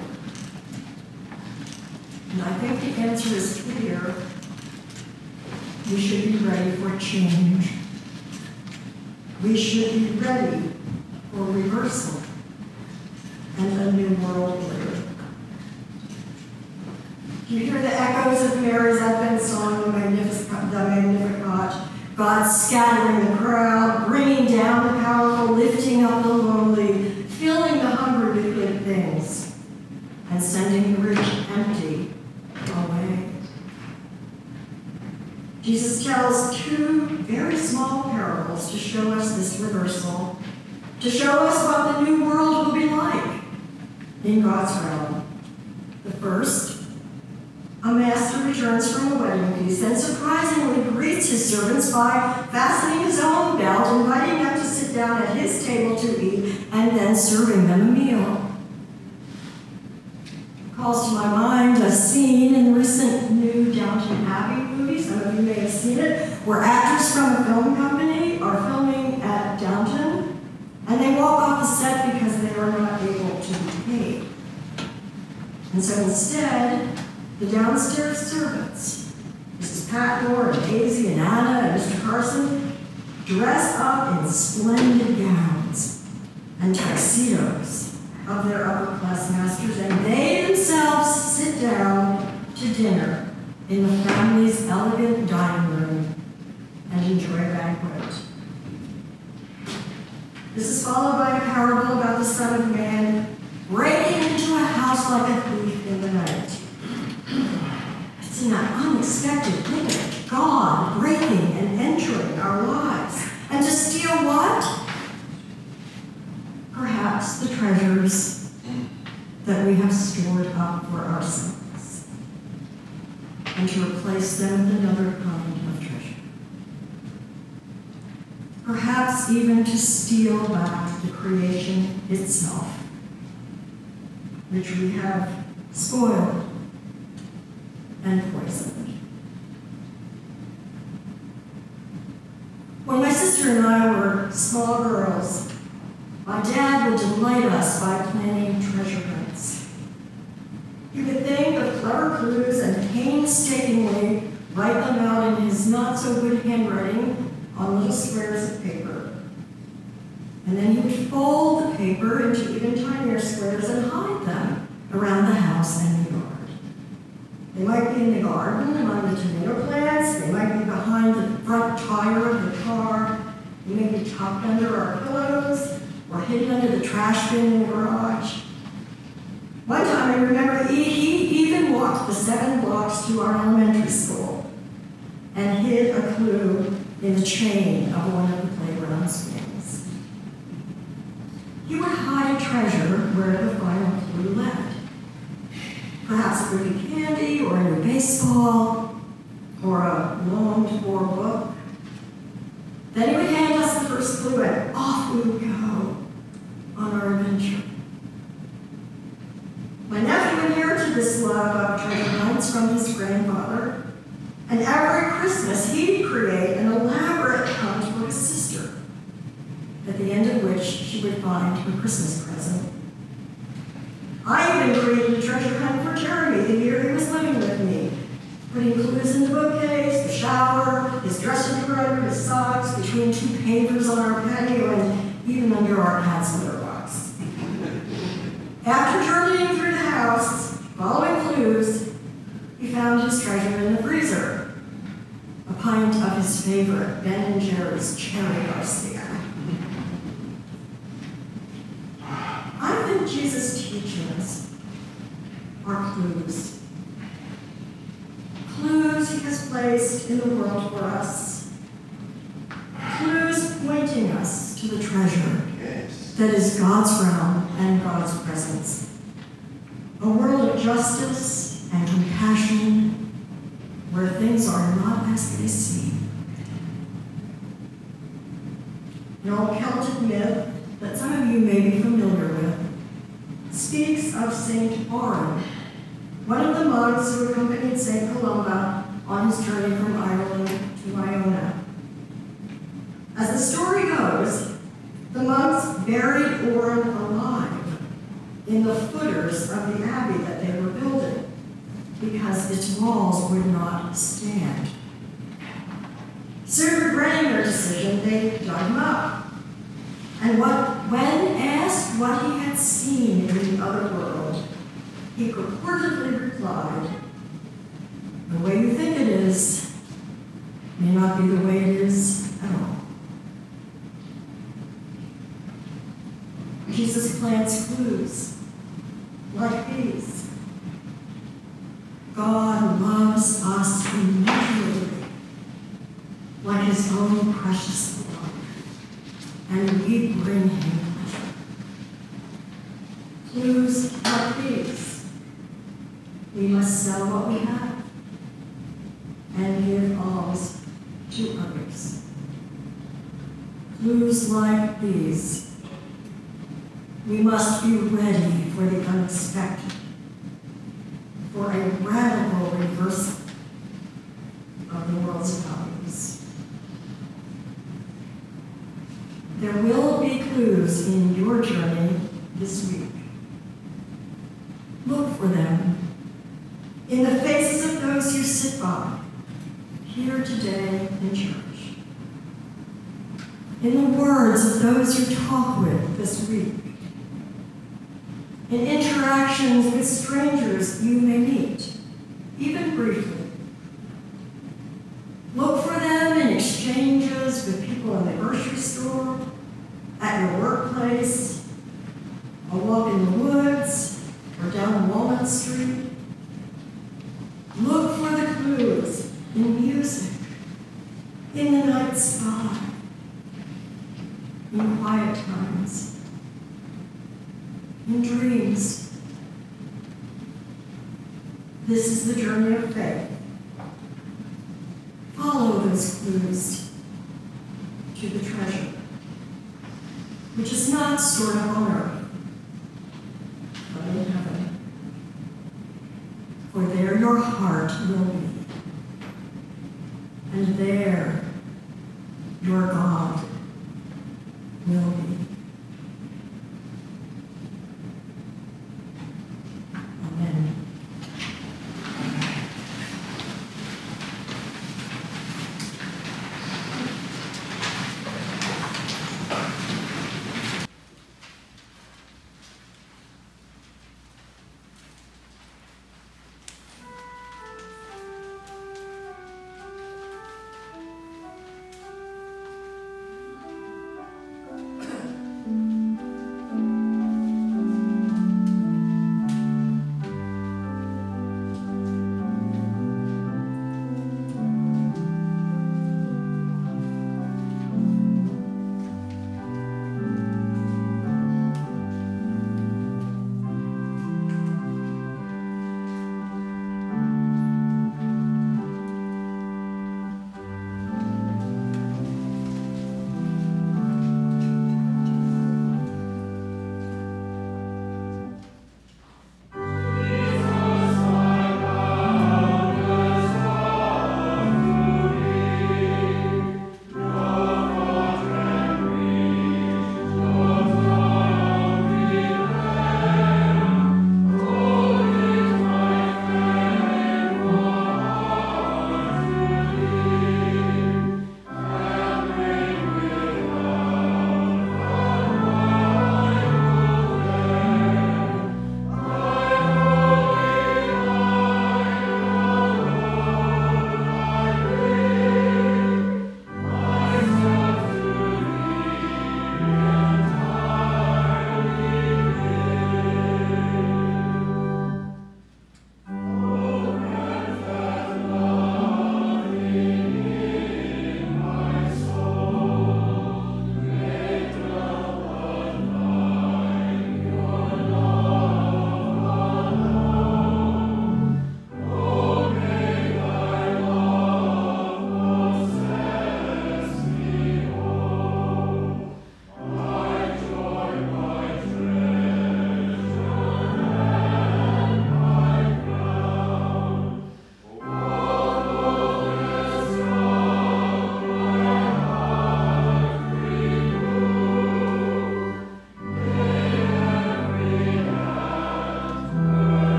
And 2.32 2.42
I 2.44 2.54
think 2.60 2.96
the 2.96 3.02
answer 3.02 3.36
is 3.36 3.62
clear. 3.64 4.16
We 5.92 6.00
should 6.00 6.26
be 6.26 6.38
ready 6.46 6.72
for 6.72 6.98
change. 7.00 7.72
We 9.42 9.58
should 9.58 9.92
be 9.94 10.20
ready 10.20 10.72
for 11.32 11.44
reversal 11.44 12.22
and 13.58 13.82
a 13.82 13.92
new 13.92 14.16
world 14.26 14.64
order. 14.64 15.04
Do 17.48 17.56
you 17.56 17.72
hear 17.72 17.82
the 17.82 18.00
echoes 18.00 18.54
of 18.54 18.62
Mary's 18.62 19.02
Advent 19.02 19.42
song, 19.42 19.82
the 19.82 19.88
Magnificat? 19.92 21.90
God 22.20 22.44
scattering 22.44 23.32
the 23.32 23.38
crowd, 23.38 24.08
bringing 24.08 24.46
down 24.46 24.99
lifting 25.52 26.04
up 26.04 26.24
the 26.24 26.34
lowly, 26.34 27.10
filling 27.24 27.80
the 27.80 27.88
hungry 27.88 28.42
with 28.42 28.56
good 28.56 28.82
things, 28.84 29.56
and 30.32 30.42
sending 30.42 30.96
the 30.96 31.10
rich 31.10 31.20
empty 31.56 32.14
away. 32.74 33.26
Jesus 35.62 36.04
tells 36.06 36.58
two 36.58 37.06
very 37.24 37.58
small 37.58 38.04
parables 38.04 38.72
to 38.72 38.78
show 38.78 39.12
us 39.14 39.36
this 39.36 39.60
reversal, 39.60 40.38
to 41.00 41.10
show 41.10 41.32
us 41.32 41.66
what 41.66 41.96
the 41.96 42.10
new 42.10 42.26
world 42.26 42.68
will 42.68 42.74
be 42.74 42.86
like 42.86 43.42
in 44.24 44.42
God's 44.42 44.84
realm. 44.84 45.26
The 46.04 46.12
first, 46.12 46.79
returns 48.60 48.94
from 48.94 49.14
a 49.14 49.16
wedding 49.16 49.54
feast 49.56 49.84
and 49.84 49.98
surprisingly 49.98 50.84
greets 50.92 51.30
his 51.30 51.50
servants 51.50 51.94
by 51.94 52.46
fastening 52.52 53.06
his 53.06 53.20
own 53.22 53.58
belt, 53.58 54.02
inviting 54.02 54.44
them 54.44 54.60
to 54.60 54.66
sit 54.66 54.94
down 54.94 55.22
at 55.22 55.36
his 55.38 55.66
table 55.66 55.96
to 55.96 56.22
eat, 56.22 56.68
and 56.74 56.98
then 56.98 57.16
serving 57.16 57.68
them 57.68 57.82
a 57.82 57.92
meal. 57.92 58.52
It 60.26 60.76
Calls 60.76 61.08
to 61.08 61.16
my 61.16 61.28
mind 61.28 61.82
a 61.84 61.92
scene 61.92 62.54
in 62.54 62.74
the 62.74 62.80
recent 62.80 63.32
new 63.32 63.74
Downton 63.74 64.26
Abbey 64.26 64.62
movie, 64.76 65.02
some 65.02 65.22
of 65.22 65.36
you 65.36 65.42
may 65.42 65.54
have 65.54 65.72
seen 65.72 66.00
it, 66.00 66.28
where 66.46 66.62
actors 66.62 67.14
from 67.14 67.38
a 67.38 67.46
film 67.46 67.78
company 67.78 68.40
are 68.40 68.58
filming 68.70 69.22
at 69.22 69.58
Downton, 69.58 70.38
and 70.88 71.00
they 71.00 71.16
walk 71.16 71.40
off 71.42 71.62
the 71.62 71.66
set 71.66 72.14
because 72.14 72.42
they 72.42 72.54
are 72.60 72.78
not 72.78 73.02
able 73.04 73.40
to 73.40 73.54
be 73.54 73.84
paid. 73.86 74.26
And 75.72 75.84
so 75.84 76.04
instead, 76.04 77.00
the 77.40 77.46
downstairs 77.46 78.18
servants, 78.18 79.14
Mrs. 79.60 79.90
Patmore 79.90 80.52
and 80.52 80.62
Daisy 80.64 81.14
and 81.14 81.22
Anna 81.22 81.70
and 81.70 81.82
Mr. 81.82 82.02
Carson, 82.04 82.78
dress 83.26 83.76
up 83.78 84.22
in 84.22 84.30
splendid 84.30 85.18
gowns 85.18 86.06
and 86.60 86.76
tuxedos 86.76 87.98
of 88.28 88.48
their 88.48 88.68
upper 88.68 88.98
class 89.00 89.32
masters, 89.32 89.78
and 89.78 90.06
they 90.06 90.46
themselves 90.48 91.10
sit 91.10 91.62
down 91.62 92.46
to 92.56 92.74
dinner 92.74 93.34
in 93.70 93.84
the 93.84 94.04
family's 94.04 94.68
elegant 94.68 95.30
dining 95.30 95.80
room 95.80 96.16
and 96.92 97.12
enjoy 97.12 97.38
a 97.38 97.54
banquet. 97.54 98.14
This 100.56 100.68
is 100.68 100.84
followed 100.84 101.20
by 101.20 101.38
a 101.38 101.42
parable 101.42 102.00
about 102.00 102.20
the 102.20 102.26
Son 102.26 102.62
of 102.62 102.76
Man 102.76 103.38
breaking 103.70 104.24
into 104.24 104.56
a 104.56 104.66
house 104.66 105.10
like 105.10 105.38
a 105.38 105.42
thief 105.42 105.88
in 105.88 106.02
the 106.02 106.12
night. 106.12 106.49
It's 108.22 108.44
an 108.44 108.54
unexpected 108.54 109.54
thing 109.66 110.10
God 110.30 111.00
breaking 111.00 111.58
and 111.58 111.80
entering 111.80 112.40
our 112.40 112.62
lives. 112.62 113.28
And 113.50 113.66
to 113.66 113.72
steal 113.72 114.12
what? 114.26 114.64
Perhaps 116.72 117.40
the 117.40 117.56
treasures 117.56 118.54
that 119.46 119.66
we 119.66 119.76
have 119.76 119.92
stored 119.92 120.48
up 120.48 120.86
for 120.86 121.00
ourselves. 121.00 122.08
And 123.58 123.68
to 123.68 123.82
replace 123.82 124.38
them 124.38 124.66
with 124.66 124.84
another 124.84 125.12
kind 125.24 125.68
of 125.68 125.80
treasure. 125.80 126.16
Perhaps 128.66 129.32
even 129.32 129.64
to 129.64 129.78
steal 129.78 130.48
back 130.50 131.02
the 131.02 131.10
creation 131.10 132.00
itself, 132.10 132.68
which 134.52 134.78
we 134.78 134.92
have 134.92 135.44
spoiled 135.72 136.49
and 138.10 138.34
poisoned. 138.34 139.00
When 142.86 143.02
my 143.02 143.12
sister 143.12 143.50
and 143.52 143.68
I 143.68 143.92
were 143.92 144.32
small 144.32 144.84
girls, 144.84 145.52
my 146.26 146.42
dad 146.42 146.90
would 146.90 147.00
delight 147.00 147.46
us 147.46 147.80
by 147.82 148.02
planning 148.12 148.62
treasure 148.62 149.06
hunts. 149.06 149.68
He 150.94 151.04
would 151.04 151.26
think 151.26 151.58
of 151.58 151.82
clever 151.82 152.18
clues 152.18 152.60
and 152.60 152.90
painstakingly 152.92 154.24
write 154.54 154.74
them 154.74 155.00
out 155.00 155.38
in 155.38 155.46
his 155.46 155.68
not 155.68 156.00
so 156.00 156.20
good 156.22 156.44
handwriting 156.44 157.32
on 157.58 157.80
little 157.80 157.96
squares 157.96 158.52
of 158.52 158.64
paper. 158.64 159.14
And 160.48 160.58
then 160.58 160.76
he 160.76 160.80
would 160.80 161.10
fold 161.10 161.74
the 161.74 161.78
paper 161.78 162.28
into 162.28 162.56
even 162.56 162.74
tinier 162.74 163.20
squares 163.20 163.70
and 163.70 163.86
hide 163.86 164.26
them 164.26 164.68
around 164.94 165.28
the 165.28 165.36
house 165.36 165.82
and. 165.84 166.09
They 167.60 167.66
might 167.66 167.94
be 167.94 168.04
in 168.04 168.14
the 168.14 168.22
garden 168.22 168.78
among 168.78 169.14
the 169.14 169.22
tomato 169.22 169.66
plants. 169.66 170.22
They 170.22 170.32
might 170.32 170.60
be 170.60 170.64
behind 170.64 171.14
the 171.14 171.44
front 171.44 171.78
tire 171.78 172.30
of 172.30 172.46
the 172.46 172.64
car. 172.64 173.20
They 173.68 173.76
may 173.76 173.98
be 173.98 174.10
tucked 174.10 174.46
under 174.46 174.78
our 174.78 175.02
pillows 175.02 175.82
or 176.10 176.22
hidden 176.22 176.52
under 176.52 176.78
the 176.78 176.82
trash 176.82 177.32
bin 177.32 177.46
in 177.46 177.60
the 177.60 177.66
garage. 177.66 178.44
One 179.66 179.84
time 179.84 180.12
I 180.12 180.24
remember 180.24 180.72
he, 180.72 180.86
he 180.86 181.48
even 181.50 181.74
walked 181.74 182.08
the 182.08 182.16
seven 182.16 182.62
blocks 182.62 183.06
to 183.08 183.20
our 183.24 183.36
elementary 183.36 183.90
school 183.90 184.50
and 185.36 185.68
hid 185.68 185.98
a 185.98 186.16
clue 186.16 186.78
in 187.02 187.16
the 187.16 187.26
chain 187.26 187.94
of 187.94 188.14
one 188.14 188.32
of 188.32 188.42
the 188.42 188.56
playground 188.56 189.10
swings. 189.10 189.86
He 191.68 191.76
would 191.76 191.90
hide 191.90 192.42
a 192.42 192.42
treasure 192.42 193.00
where 193.18 193.44
the 193.44 193.60
final 193.60 194.02
clue 194.14 194.36
led. 194.36 194.69
Perhaps 196.10 196.52
a 196.52 196.56
of 196.56 196.88
candy, 196.90 197.46
or 197.46 197.56
a 197.56 197.64
new 197.66 197.84
baseball, 197.84 198.96
or 199.64 199.82
a 199.84 200.20
longed 200.28 200.84
for 200.84 201.06
book. 201.06 201.52
Then 202.96 203.10
he 203.10 203.16
would 203.16 203.28
hand 203.28 203.54
us 203.62 203.78
the 203.78 203.90
first 203.90 204.22
clue, 204.22 204.42
and 204.42 204.76
off 204.76 205.14
we 205.14 205.22
would 205.22 205.40
go 205.40 205.98
on 206.78 207.00
our 207.00 207.14
adventure. 207.14 207.62
My 209.88 210.02
nephew 210.02 210.48
inherited 210.48 210.96
this 210.96 211.22
love 211.22 211.56
of 211.56 211.82
treasure 211.84 212.10
hunts 212.10 212.52
from 212.52 212.70
his 212.70 212.92
grandfather, 212.96 213.86
and 214.50 214.62
every 214.62 215.12
Christmas 215.12 215.72
he'd 215.72 216.08
create 216.08 216.58
an 216.58 216.72
elaborate 216.72 217.50
hunt 217.50 217.86
for 217.96 218.08
his 218.08 218.16
sister, 218.16 218.82
at 219.88 220.00
the 220.00 220.12
end 220.12 220.28
of 220.32 220.44
which 220.44 220.64
she 220.64 221.04
would 221.04 221.22
find 221.22 221.56
her 221.56 221.80
Christmas 221.80 222.26
present. 222.26 222.79
I 224.32 224.70
even 224.70 224.80
created 224.80 225.18
a 225.18 225.22
treasure 225.26 225.58
hunt 225.58 225.82
for 225.82 225.96
Jeremy 226.00 226.44
the 226.44 226.64
year 226.64 226.88
he 226.88 226.94
was 226.94 227.10
living 227.10 227.40
with 227.40 227.60
me, 227.62 227.92
putting 228.54 228.74
clues 228.74 229.16
in 229.16 229.24
the 229.24 229.30
bookcase, 229.30 230.06
the 230.06 230.14
shower, 230.14 230.88
his 231.00 231.20
dressing 231.20 231.66
drawer 231.66 231.96
his 231.96 232.26
socks, 232.26 232.80
between 232.80 233.12
two 233.12 233.28
pavers 233.40 233.90
on 233.90 233.98
our 233.98 234.22
patio, 234.22 234.72
and 234.72 235.28
even 235.28 235.52
under 235.52 235.82
our 235.82 236.04
cat's 236.04 236.44
litter 236.44 236.60
box. 236.60 237.16
After 238.66 239.04
journeying 239.04 239.58
through 239.58 239.72
the 239.72 239.78
house, 239.78 240.58
following 240.78 241.34
clues, 241.34 241.96
he 242.60 242.68
found 242.68 243.02
his 243.02 243.24
treasure 243.24 243.58
in 243.66 243.76
the 243.76 243.82
freezer, 243.82 244.54
a 245.50 245.54
pint 245.54 245.96
of 245.96 246.18
his 246.18 246.46
favorite 246.46 247.04
Ben 247.04 247.34
and 247.34 247.42
Jerry's 247.42 247.98
Cherry 247.98 248.46
Garcia. 248.46 249.08
I 252.62 252.84
think 252.86 253.10
Jesus' 253.10 253.70
teachings 253.70 254.54
are 255.66 255.79
clues. 255.94 256.60
Clues 258.56 259.10
he 259.12 259.20
has 259.26 259.50
placed 259.50 260.10
in 260.10 260.20
the 260.20 260.36
world 260.36 260.72
for 260.72 260.84
us. 260.84 261.52
Clues 262.98 263.58
pointing 263.66 264.12
us 264.12 264.60
to 264.60 264.68
the 264.68 264.84
treasure 264.84 265.42
Yes. 265.62 266.14
that 266.18 266.34
is 266.34 266.60
God's 266.60 266.92
realm 267.04 267.48
and 267.58 267.82
God's 267.84 268.18
presence. 268.24 268.90
A 270.02 270.10
world 270.10 270.50
of 270.50 270.62
justice 270.62 271.70
and 271.74 271.88
compassion 271.88 273.12
where 273.92 274.08
things 274.10 274.48
are 274.48 274.76
not 274.76 275.08
as 275.10 275.38
they 275.38 275.48
seem. 275.48 276.10
An 279.24 279.34
old 279.34 279.58
Celtic 279.58 280.02
myth 280.02 280.48
that 280.80 280.98
some 280.98 281.22
of 281.22 281.28
you 281.28 281.40
may 281.40 281.60
be 281.70 281.80
familiar 281.82 282.28
with 282.34 282.70
speaks 283.52 284.16
of 284.16 284.34
Saint 284.34 284.92
Oran, 284.92 285.44
one 286.30 286.46
of 286.46 286.60
the 286.60 286.66
monks 286.66 287.16
who 287.16 287.32
accompanied 287.32 287.76
Saint 287.76 288.14
Columba 288.14 288.86
on 289.08 289.32
his 289.32 289.44
journey 289.44 289.76
from 289.76 289.98
Ireland 289.98 290.48
to 290.48 290.96
Iona. 290.96 291.64
As 293.18 293.32
the 293.32 293.38
story 293.40 293.90
goes, 293.90 294.60
the 295.12 295.24
monks 295.24 295.84
buried 295.88 296.54
Oran 296.54 296.88
alive 296.88 297.82
in 298.46 298.64
the 298.64 298.76
footers 298.76 299.50
of 299.50 299.76
the 299.76 299.84
abbey 299.86 300.24
that 300.26 300.46
they 300.46 300.62
were 300.62 300.70
building 300.70 301.32
because 302.00 302.52
its 302.52 302.80
walls 302.80 303.32
would 303.32 303.48
not 303.48 303.98
stand. 303.98 304.68
Soon 306.46 306.90
regretting 306.90 307.32
their 307.32 307.44
decision, 307.44 308.08
they 308.08 308.38
dug 308.46 308.68
him 308.68 308.78
up. 308.78 309.34
And 310.22 310.38
what, 310.40 310.92
when 310.92 311.38
asked 311.38 312.00
what 312.00 312.22
he 312.24 312.38
had 312.38 312.56
seen 312.56 313.28
in 313.30 313.58
the 313.58 313.64
other 313.64 313.96
world, 313.96 314.19
he 315.20 315.34
purportedly 315.34 316.32
replied, 316.32 316.90
The 318.30 318.40
way 318.40 318.62
you 318.62 318.72
think 318.72 319.02
it 319.02 319.08
is 319.10 319.76
may 320.80 320.92
not 320.92 321.18
be 321.18 321.28
the 321.28 321.46
way 321.46 321.58
it 321.58 321.76
is 321.82 322.32
at 322.42 322.56
all. 322.56 322.78
Jesus 326.72 327.20
plants 327.20 327.76
clues 327.76 328.38
like 329.36 329.68
these. 329.76 330.30
God 332.16 332.80
loves 332.80 333.44
us 333.44 333.94
immeasurably, 333.94 335.04
like 336.46 336.64
his 336.64 336.94
own 336.94 337.34
precious 337.34 338.04
blood, 338.04 338.32
and 339.50 339.86
we 339.86 340.14
bring 340.14 340.48
him 340.48 340.80
pleasure. 340.94 341.34
Clues 343.32 344.04
like 344.06 344.38
these. 344.38 344.79
We 346.40 346.48
must 346.48 346.86
sell 346.86 347.06
what 347.08 347.28
we 347.28 347.40
have 347.40 347.84
and 349.36 349.66
give 349.66 350.00
alms 350.00 350.62
to 351.12 351.38
others. 351.38 352.06
Clues 353.82 354.30
like 354.32 354.80
these. 354.80 355.58
We 357.06 357.18
must 357.24 357.66
be 357.66 357.76
ready 357.76 358.44
for 358.52 358.62
the 358.62 358.86
unexpected, 358.86 359.74
for 361.34 361.52
a 361.52 361.70
radical 361.82 362.52
reversal 362.52 363.26
of 364.72 364.94
the 364.94 365.02
world's 365.02 365.40
values. 365.40 366.26
There 369.40 369.62
will 369.62 370.00
be 370.00 370.20
clues 370.20 370.88
in 370.88 371.16
your 371.16 371.42
journey 371.42 372.00
this 372.36 372.72
week. 372.72 372.92
Look 374.88 375.18
for 375.18 375.28
them 375.28 375.76
in 376.90 377.04
the 377.04 377.20
faces 377.20 377.76
of 377.76 377.82
those 377.84 378.18
you 378.18 378.24
sit 378.24 378.60
by, 378.60 379.00
here 379.86 380.24
today 380.24 380.90
in 381.02 381.14
church, 381.14 381.76
in 383.62 383.76
the 383.76 383.98
words 384.00 384.44
of 384.44 384.64
those 384.64 385.00
you 385.00 385.16
talk 385.28 385.64
with 385.64 385.98
this 385.98 386.28
week, 386.28 386.56
in 388.50 388.66
interactions 388.66 389.72
with 389.72 389.86
strangers 389.86 390.84
you 390.84 391.00
may 391.00 391.20
meet, 391.20 391.74
even 392.40 392.76
briefly. 392.76 393.28
Look 395.36 395.64
for 395.64 395.80
them 395.80 396.18
in 396.18 396.36
exchanges 396.36 397.46
with 397.46 397.68
people 397.68 398.00
in 398.00 398.06
the 398.08 398.14
grocery 398.14 398.58
store, 398.58 399.20
at 400.02 400.28
your 400.28 400.42
workplace, 400.42 401.48
a 402.52 402.58
walk 402.58 402.94
in 402.94 403.06
the 403.06 403.12
woods, 403.12 404.04
or 404.42 404.50
down 404.50 404.90
Walnut 404.90 405.28
Street. 405.28 405.86
Look 407.62 407.98
for 407.98 408.16
the 408.16 408.34
clues 408.36 409.12
in 409.36 409.62
music, 409.62 410.14
in 411.36 411.60
the 411.60 411.66
night 411.66 411.98
sky, 411.98 412.58
in 414.54 414.78
quiet 414.78 415.14
times, 415.26 416.00
in 417.86 418.02
dreams. 418.02 418.98
This 421.68 421.88
is 421.88 422.16
the 422.16 422.22
journey 422.22 422.56
of 422.56 422.74
faith. 422.74 423.12
Follow 425.16 425.60
those 425.60 425.96
clues 425.96 426.72
to 428.00 428.08
the 428.08 428.20
treasure, 428.20 428.72
which 430.36 430.54
is 430.54 430.72
not 430.72 430.98
earth, 431.58 432.10
but 433.74 433.84
in 433.88 434.06
heaven. 434.06 434.60
For 436.52 436.62
there 436.62 436.98
your 436.98 437.18
heart 437.20 437.72
will 437.88 438.06
be, 438.06 438.28
and 440.34 440.58
there 440.58 441.24
your 442.42 442.68
God 442.68 442.89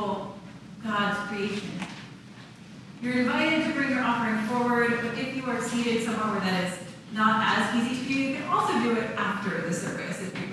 people 0.00 0.34
God's 0.82 1.28
creation. 1.28 1.70
You're 3.02 3.20
invited 3.20 3.66
to 3.66 3.72
bring 3.72 3.90
your 3.90 4.00
offering 4.00 4.38
forward, 4.46 4.98
but 5.02 5.18
if 5.18 5.36
you 5.36 5.44
are 5.44 5.60
seated 5.60 6.04
somewhere 6.04 6.32
where 6.32 6.40
that 6.40 6.72
is 6.72 6.78
not 7.12 7.42
as 7.58 7.76
easy 7.76 8.02
to 8.02 8.08
do, 8.08 8.14
you 8.14 8.36
can 8.36 8.48
also 8.48 8.72
do 8.82 8.96
it 8.96 9.10
after 9.16 9.60
the 9.60 9.72
service 9.74 10.22
if 10.22 10.40
you 10.40 10.49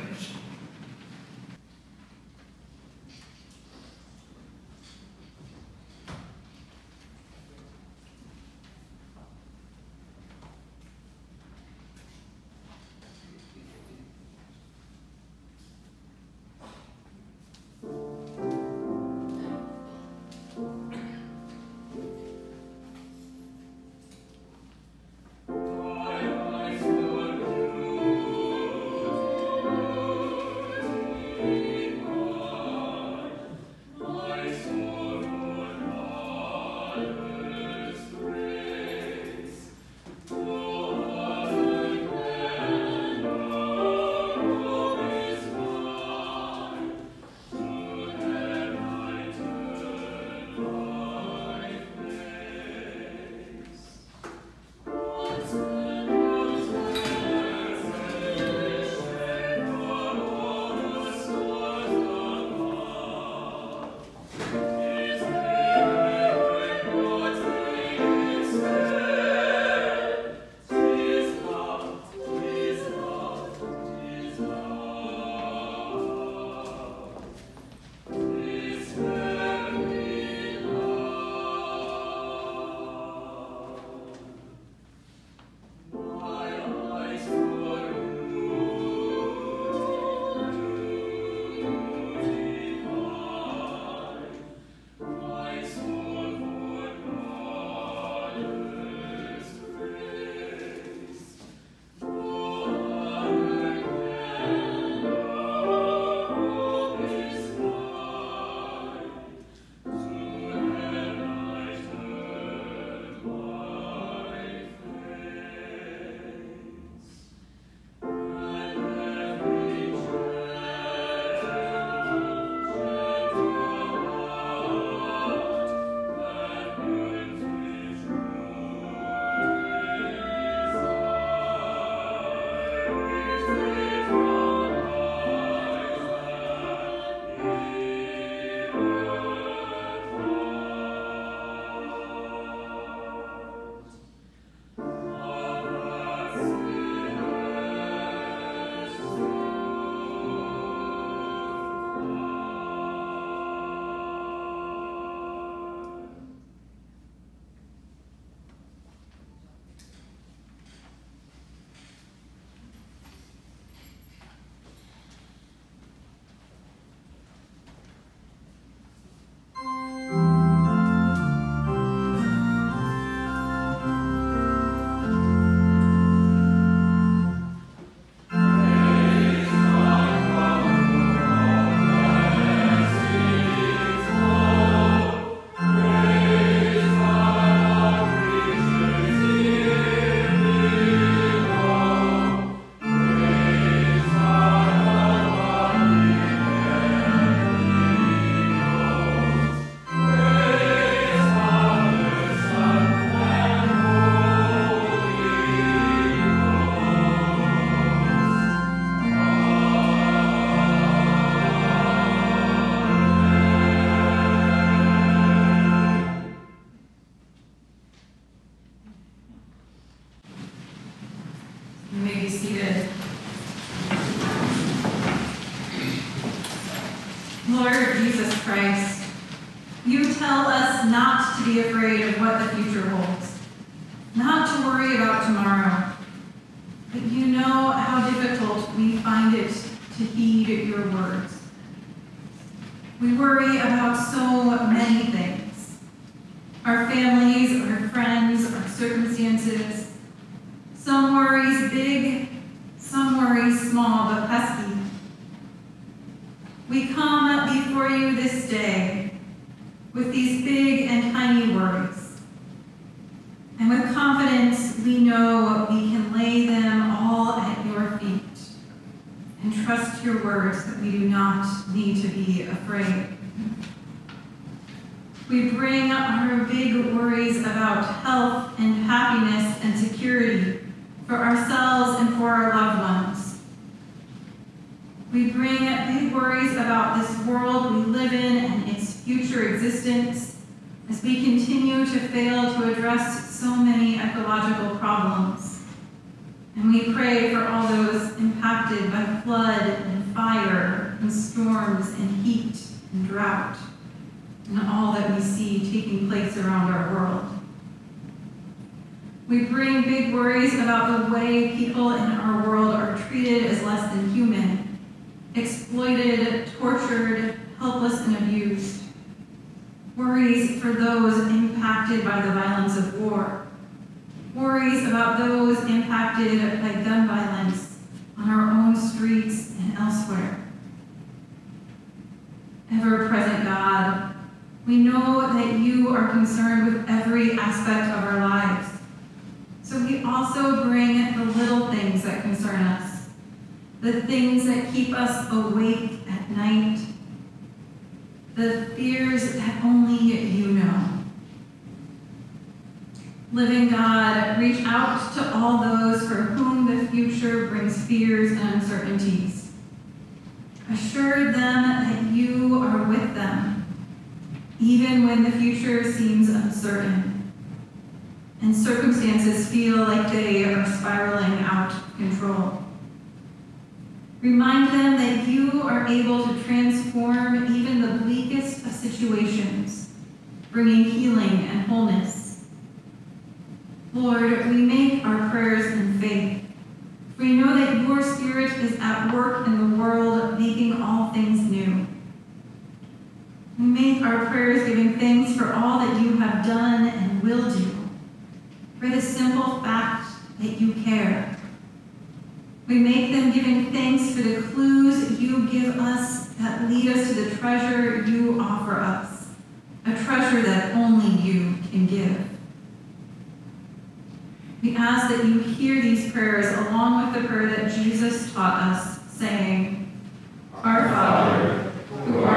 storms 301.67 301.89
and 301.99 302.25
heat 302.25 302.57
and 302.93 303.07
drought 303.07 303.57
and 304.47 304.61
all 304.69 304.93
that 304.93 305.13
we 305.13 305.21
see 305.21 305.59
taking 305.59 306.07
place 306.09 306.37
around 306.37 306.71
our 306.71 306.93
world. 306.93 307.25
We 309.27 309.43
bring 309.43 309.81
big 309.81 310.13
worries 310.13 310.53
about 310.53 311.09
the 311.09 311.13
way 311.13 311.57
people 311.57 311.91
in 311.91 312.11
our 312.11 312.47
world 312.47 312.73
are 312.73 312.97
treated 313.09 313.47
as 313.47 313.61
less 313.63 313.93
than 313.93 314.09
human, 314.13 314.79
exploited, 315.35 316.47
tortured, 316.57 317.37
helpless, 317.59 317.99
and 318.07 318.15
abused. 318.15 318.83
Worries 319.97 320.61
for 320.61 320.71
those 320.71 321.27
impacted 321.27 322.05
by 322.05 322.21
the 322.21 322.31
violence 322.31 322.77
of 322.77 323.01
war. 323.01 323.45
Worries 324.33 324.87
about 324.87 325.17
those 325.17 325.57
impacted 325.65 326.61
by 326.61 326.71
gun 326.83 327.07
violence 327.07 327.79
on 328.17 328.29
our 328.29 328.51
own 328.51 328.75
streets 328.75 329.51
and 329.59 329.77
elsewhere. 329.77 330.36
Ever 332.71 333.07
present 333.07 333.45
God, 333.45 334.13
we 334.65 334.77
know 334.77 335.33
that 335.33 335.59
you 335.59 335.89
are 335.95 336.09
concerned 336.09 336.73
with 336.73 336.89
every 336.89 337.31
aspect 337.39 337.97
of 337.97 338.03
our 338.03 338.19
lives. 338.27 338.67
So 339.63 339.79
we 339.85 340.03
also 340.03 340.63
bring 340.65 341.17
the 341.17 341.25
little 341.25 341.67
things 341.71 342.03
that 342.03 342.21
concern 342.21 342.61
us, 342.61 343.07
the 343.79 344.01
things 344.03 344.45
that 344.47 344.73
keep 344.73 344.93
us 344.93 345.31
awake 345.31 345.99
at 346.09 346.29
night, 346.31 346.79
the 348.35 348.67
fears 348.75 349.33
that 349.33 349.63
only 349.63 349.97
you 349.97 350.47
know. 350.47 351.03
Living 353.31 353.69
God, 353.69 354.39
reach 354.39 354.63
out 354.65 355.13
to 355.13 355.35
all 355.35 355.57
those 355.59 356.07
for 356.07 356.15
whom 356.15 356.65
the 356.65 356.87
future 356.87 357.47
brings 357.47 357.85
fears 357.85 358.31
and 358.31 358.55
uncertainties. 358.55 359.36
Assure 360.71 361.31
them 361.31 361.33
that 361.33 362.11
you 362.11 362.61
are 362.61 362.83
with 362.83 363.15
them, 363.15 363.65
even 364.59 365.07
when 365.07 365.23
the 365.23 365.31
future 365.31 365.89
seems 365.91 366.29
uncertain 366.29 367.17
and 368.41 368.55
circumstances 368.55 369.47
feel 369.47 369.77
like 369.77 370.11
they 370.11 370.45
are 370.45 370.65
spiraling 370.65 371.39
out 371.39 371.71
of 371.71 371.97
control. 371.97 372.63
Remind 374.21 374.67
them 374.67 374.97
that 374.97 375.27
you 375.27 375.63
are 375.63 375.87
able 375.87 376.23
to 376.23 376.43
transform 376.43 377.55
even 377.55 377.81
the 377.81 378.03
bleakest 378.03 378.65
of 378.65 378.71
situations, 378.71 379.89
bringing 380.51 380.83
healing 380.83 381.47
and 381.47 381.61
wholeness. 381.61 382.45
Lord, 383.93 384.47
we 384.47 384.57
make 384.57 385.05
our 385.05 385.29
prayers 385.29 385.73
in 385.73 385.99
faith. 385.99 386.46
We 387.17 387.33
know 387.33 387.55
that 387.55 387.81
your 387.81 388.03
Spirit 388.03 388.51
is 388.59 388.77
at 388.79 389.11
work 389.11 389.47
in 389.47 389.57
the 389.57 389.75
world, 389.75 390.39
making 390.39 390.81
all 390.81 391.11
things 391.11 391.41
new. 391.49 391.87
We 393.57 393.65
make 393.65 394.03
our 394.03 394.27
prayers 394.27 394.67
giving 394.67 394.99
thanks 394.99 395.35
for 395.35 395.51
all 395.51 395.79
that 395.79 395.99
you 395.99 396.17
have 396.17 396.45
done 396.45 396.87
and 396.89 397.23
will 397.23 397.49
do, 397.51 397.89
for 398.79 398.87
the 398.87 399.01
simple 399.01 399.61
fact 399.63 400.11
that 400.39 400.61
you 400.61 400.73
care. 400.73 401.35
We 402.67 402.77
make 402.79 403.11
them 403.11 403.31
giving 403.31 403.71
thanks 403.71 404.13
for 404.13 404.21
the 404.21 404.41
clues 404.53 405.19
you 405.19 405.49
give 405.49 405.79
us 405.79 406.27
that 406.39 406.69
lead 406.69 406.95
us 406.95 407.07
to 407.07 407.13
the 407.15 407.35
treasure 407.37 408.03
you 408.03 408.39
offer 408.39 408.75
us, 408.75 409.29
a 409.87 409.93
treasure 410.03 410.43
that 410.43 410.75
only 410.75 411.19
you 411.23 411.55
can 411.71 411.87
give. 411.87 412.26
Ask 414.89 415.09
that 415.09 415.25
you 415.25 415.39
hear 415.39 415.81
these 415.81 416.13
prayers 416.13 416.45
along 416.59 417.11
with 417.11 417.21
the 417.21 417.27
prayer 417.27 417.49
that 417.49 417.73
Jesus 417.73 418.31
taught 418.31 418.71
us, 418.71 419.01
saying, 419.11 419.91
Our 420.63 420.87
Father, 420.87 421.55
who 422.05 422.23
art 422.23 422.36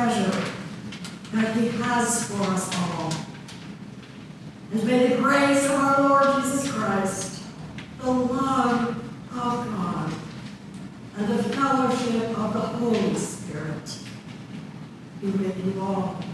treasure 0.00 0.44
that 1.32 1.54
He 1.56 1.68
has 1.68 2.24
for 2.28 2.42
us 2.44 2.74
all. 2.74 3.12
And 4.72 4.84
may 4.84 5.08
the 5.08 5.16
grace 5.16 5.66
of 5.66 5.72
our 5.72 6.08
Lord 6.08 6.42
Jesus 6.42 6.72
Christ, 6.72 7.42
the 8.00 8.10
love 8.10 8.96
of 9.30 9.66
God, 9.66 10.12
and 11.18 11.28
the 11.28 11.42
fellowship 11.42 12.38
of 12.38 12.52
the 12.54 12.60
Holy 12.60 13.14
Spirit 13.14 13.98
be 15.20 15.30
with 15.32 15.66
you 15.66 15.80
all. 15.82 16.29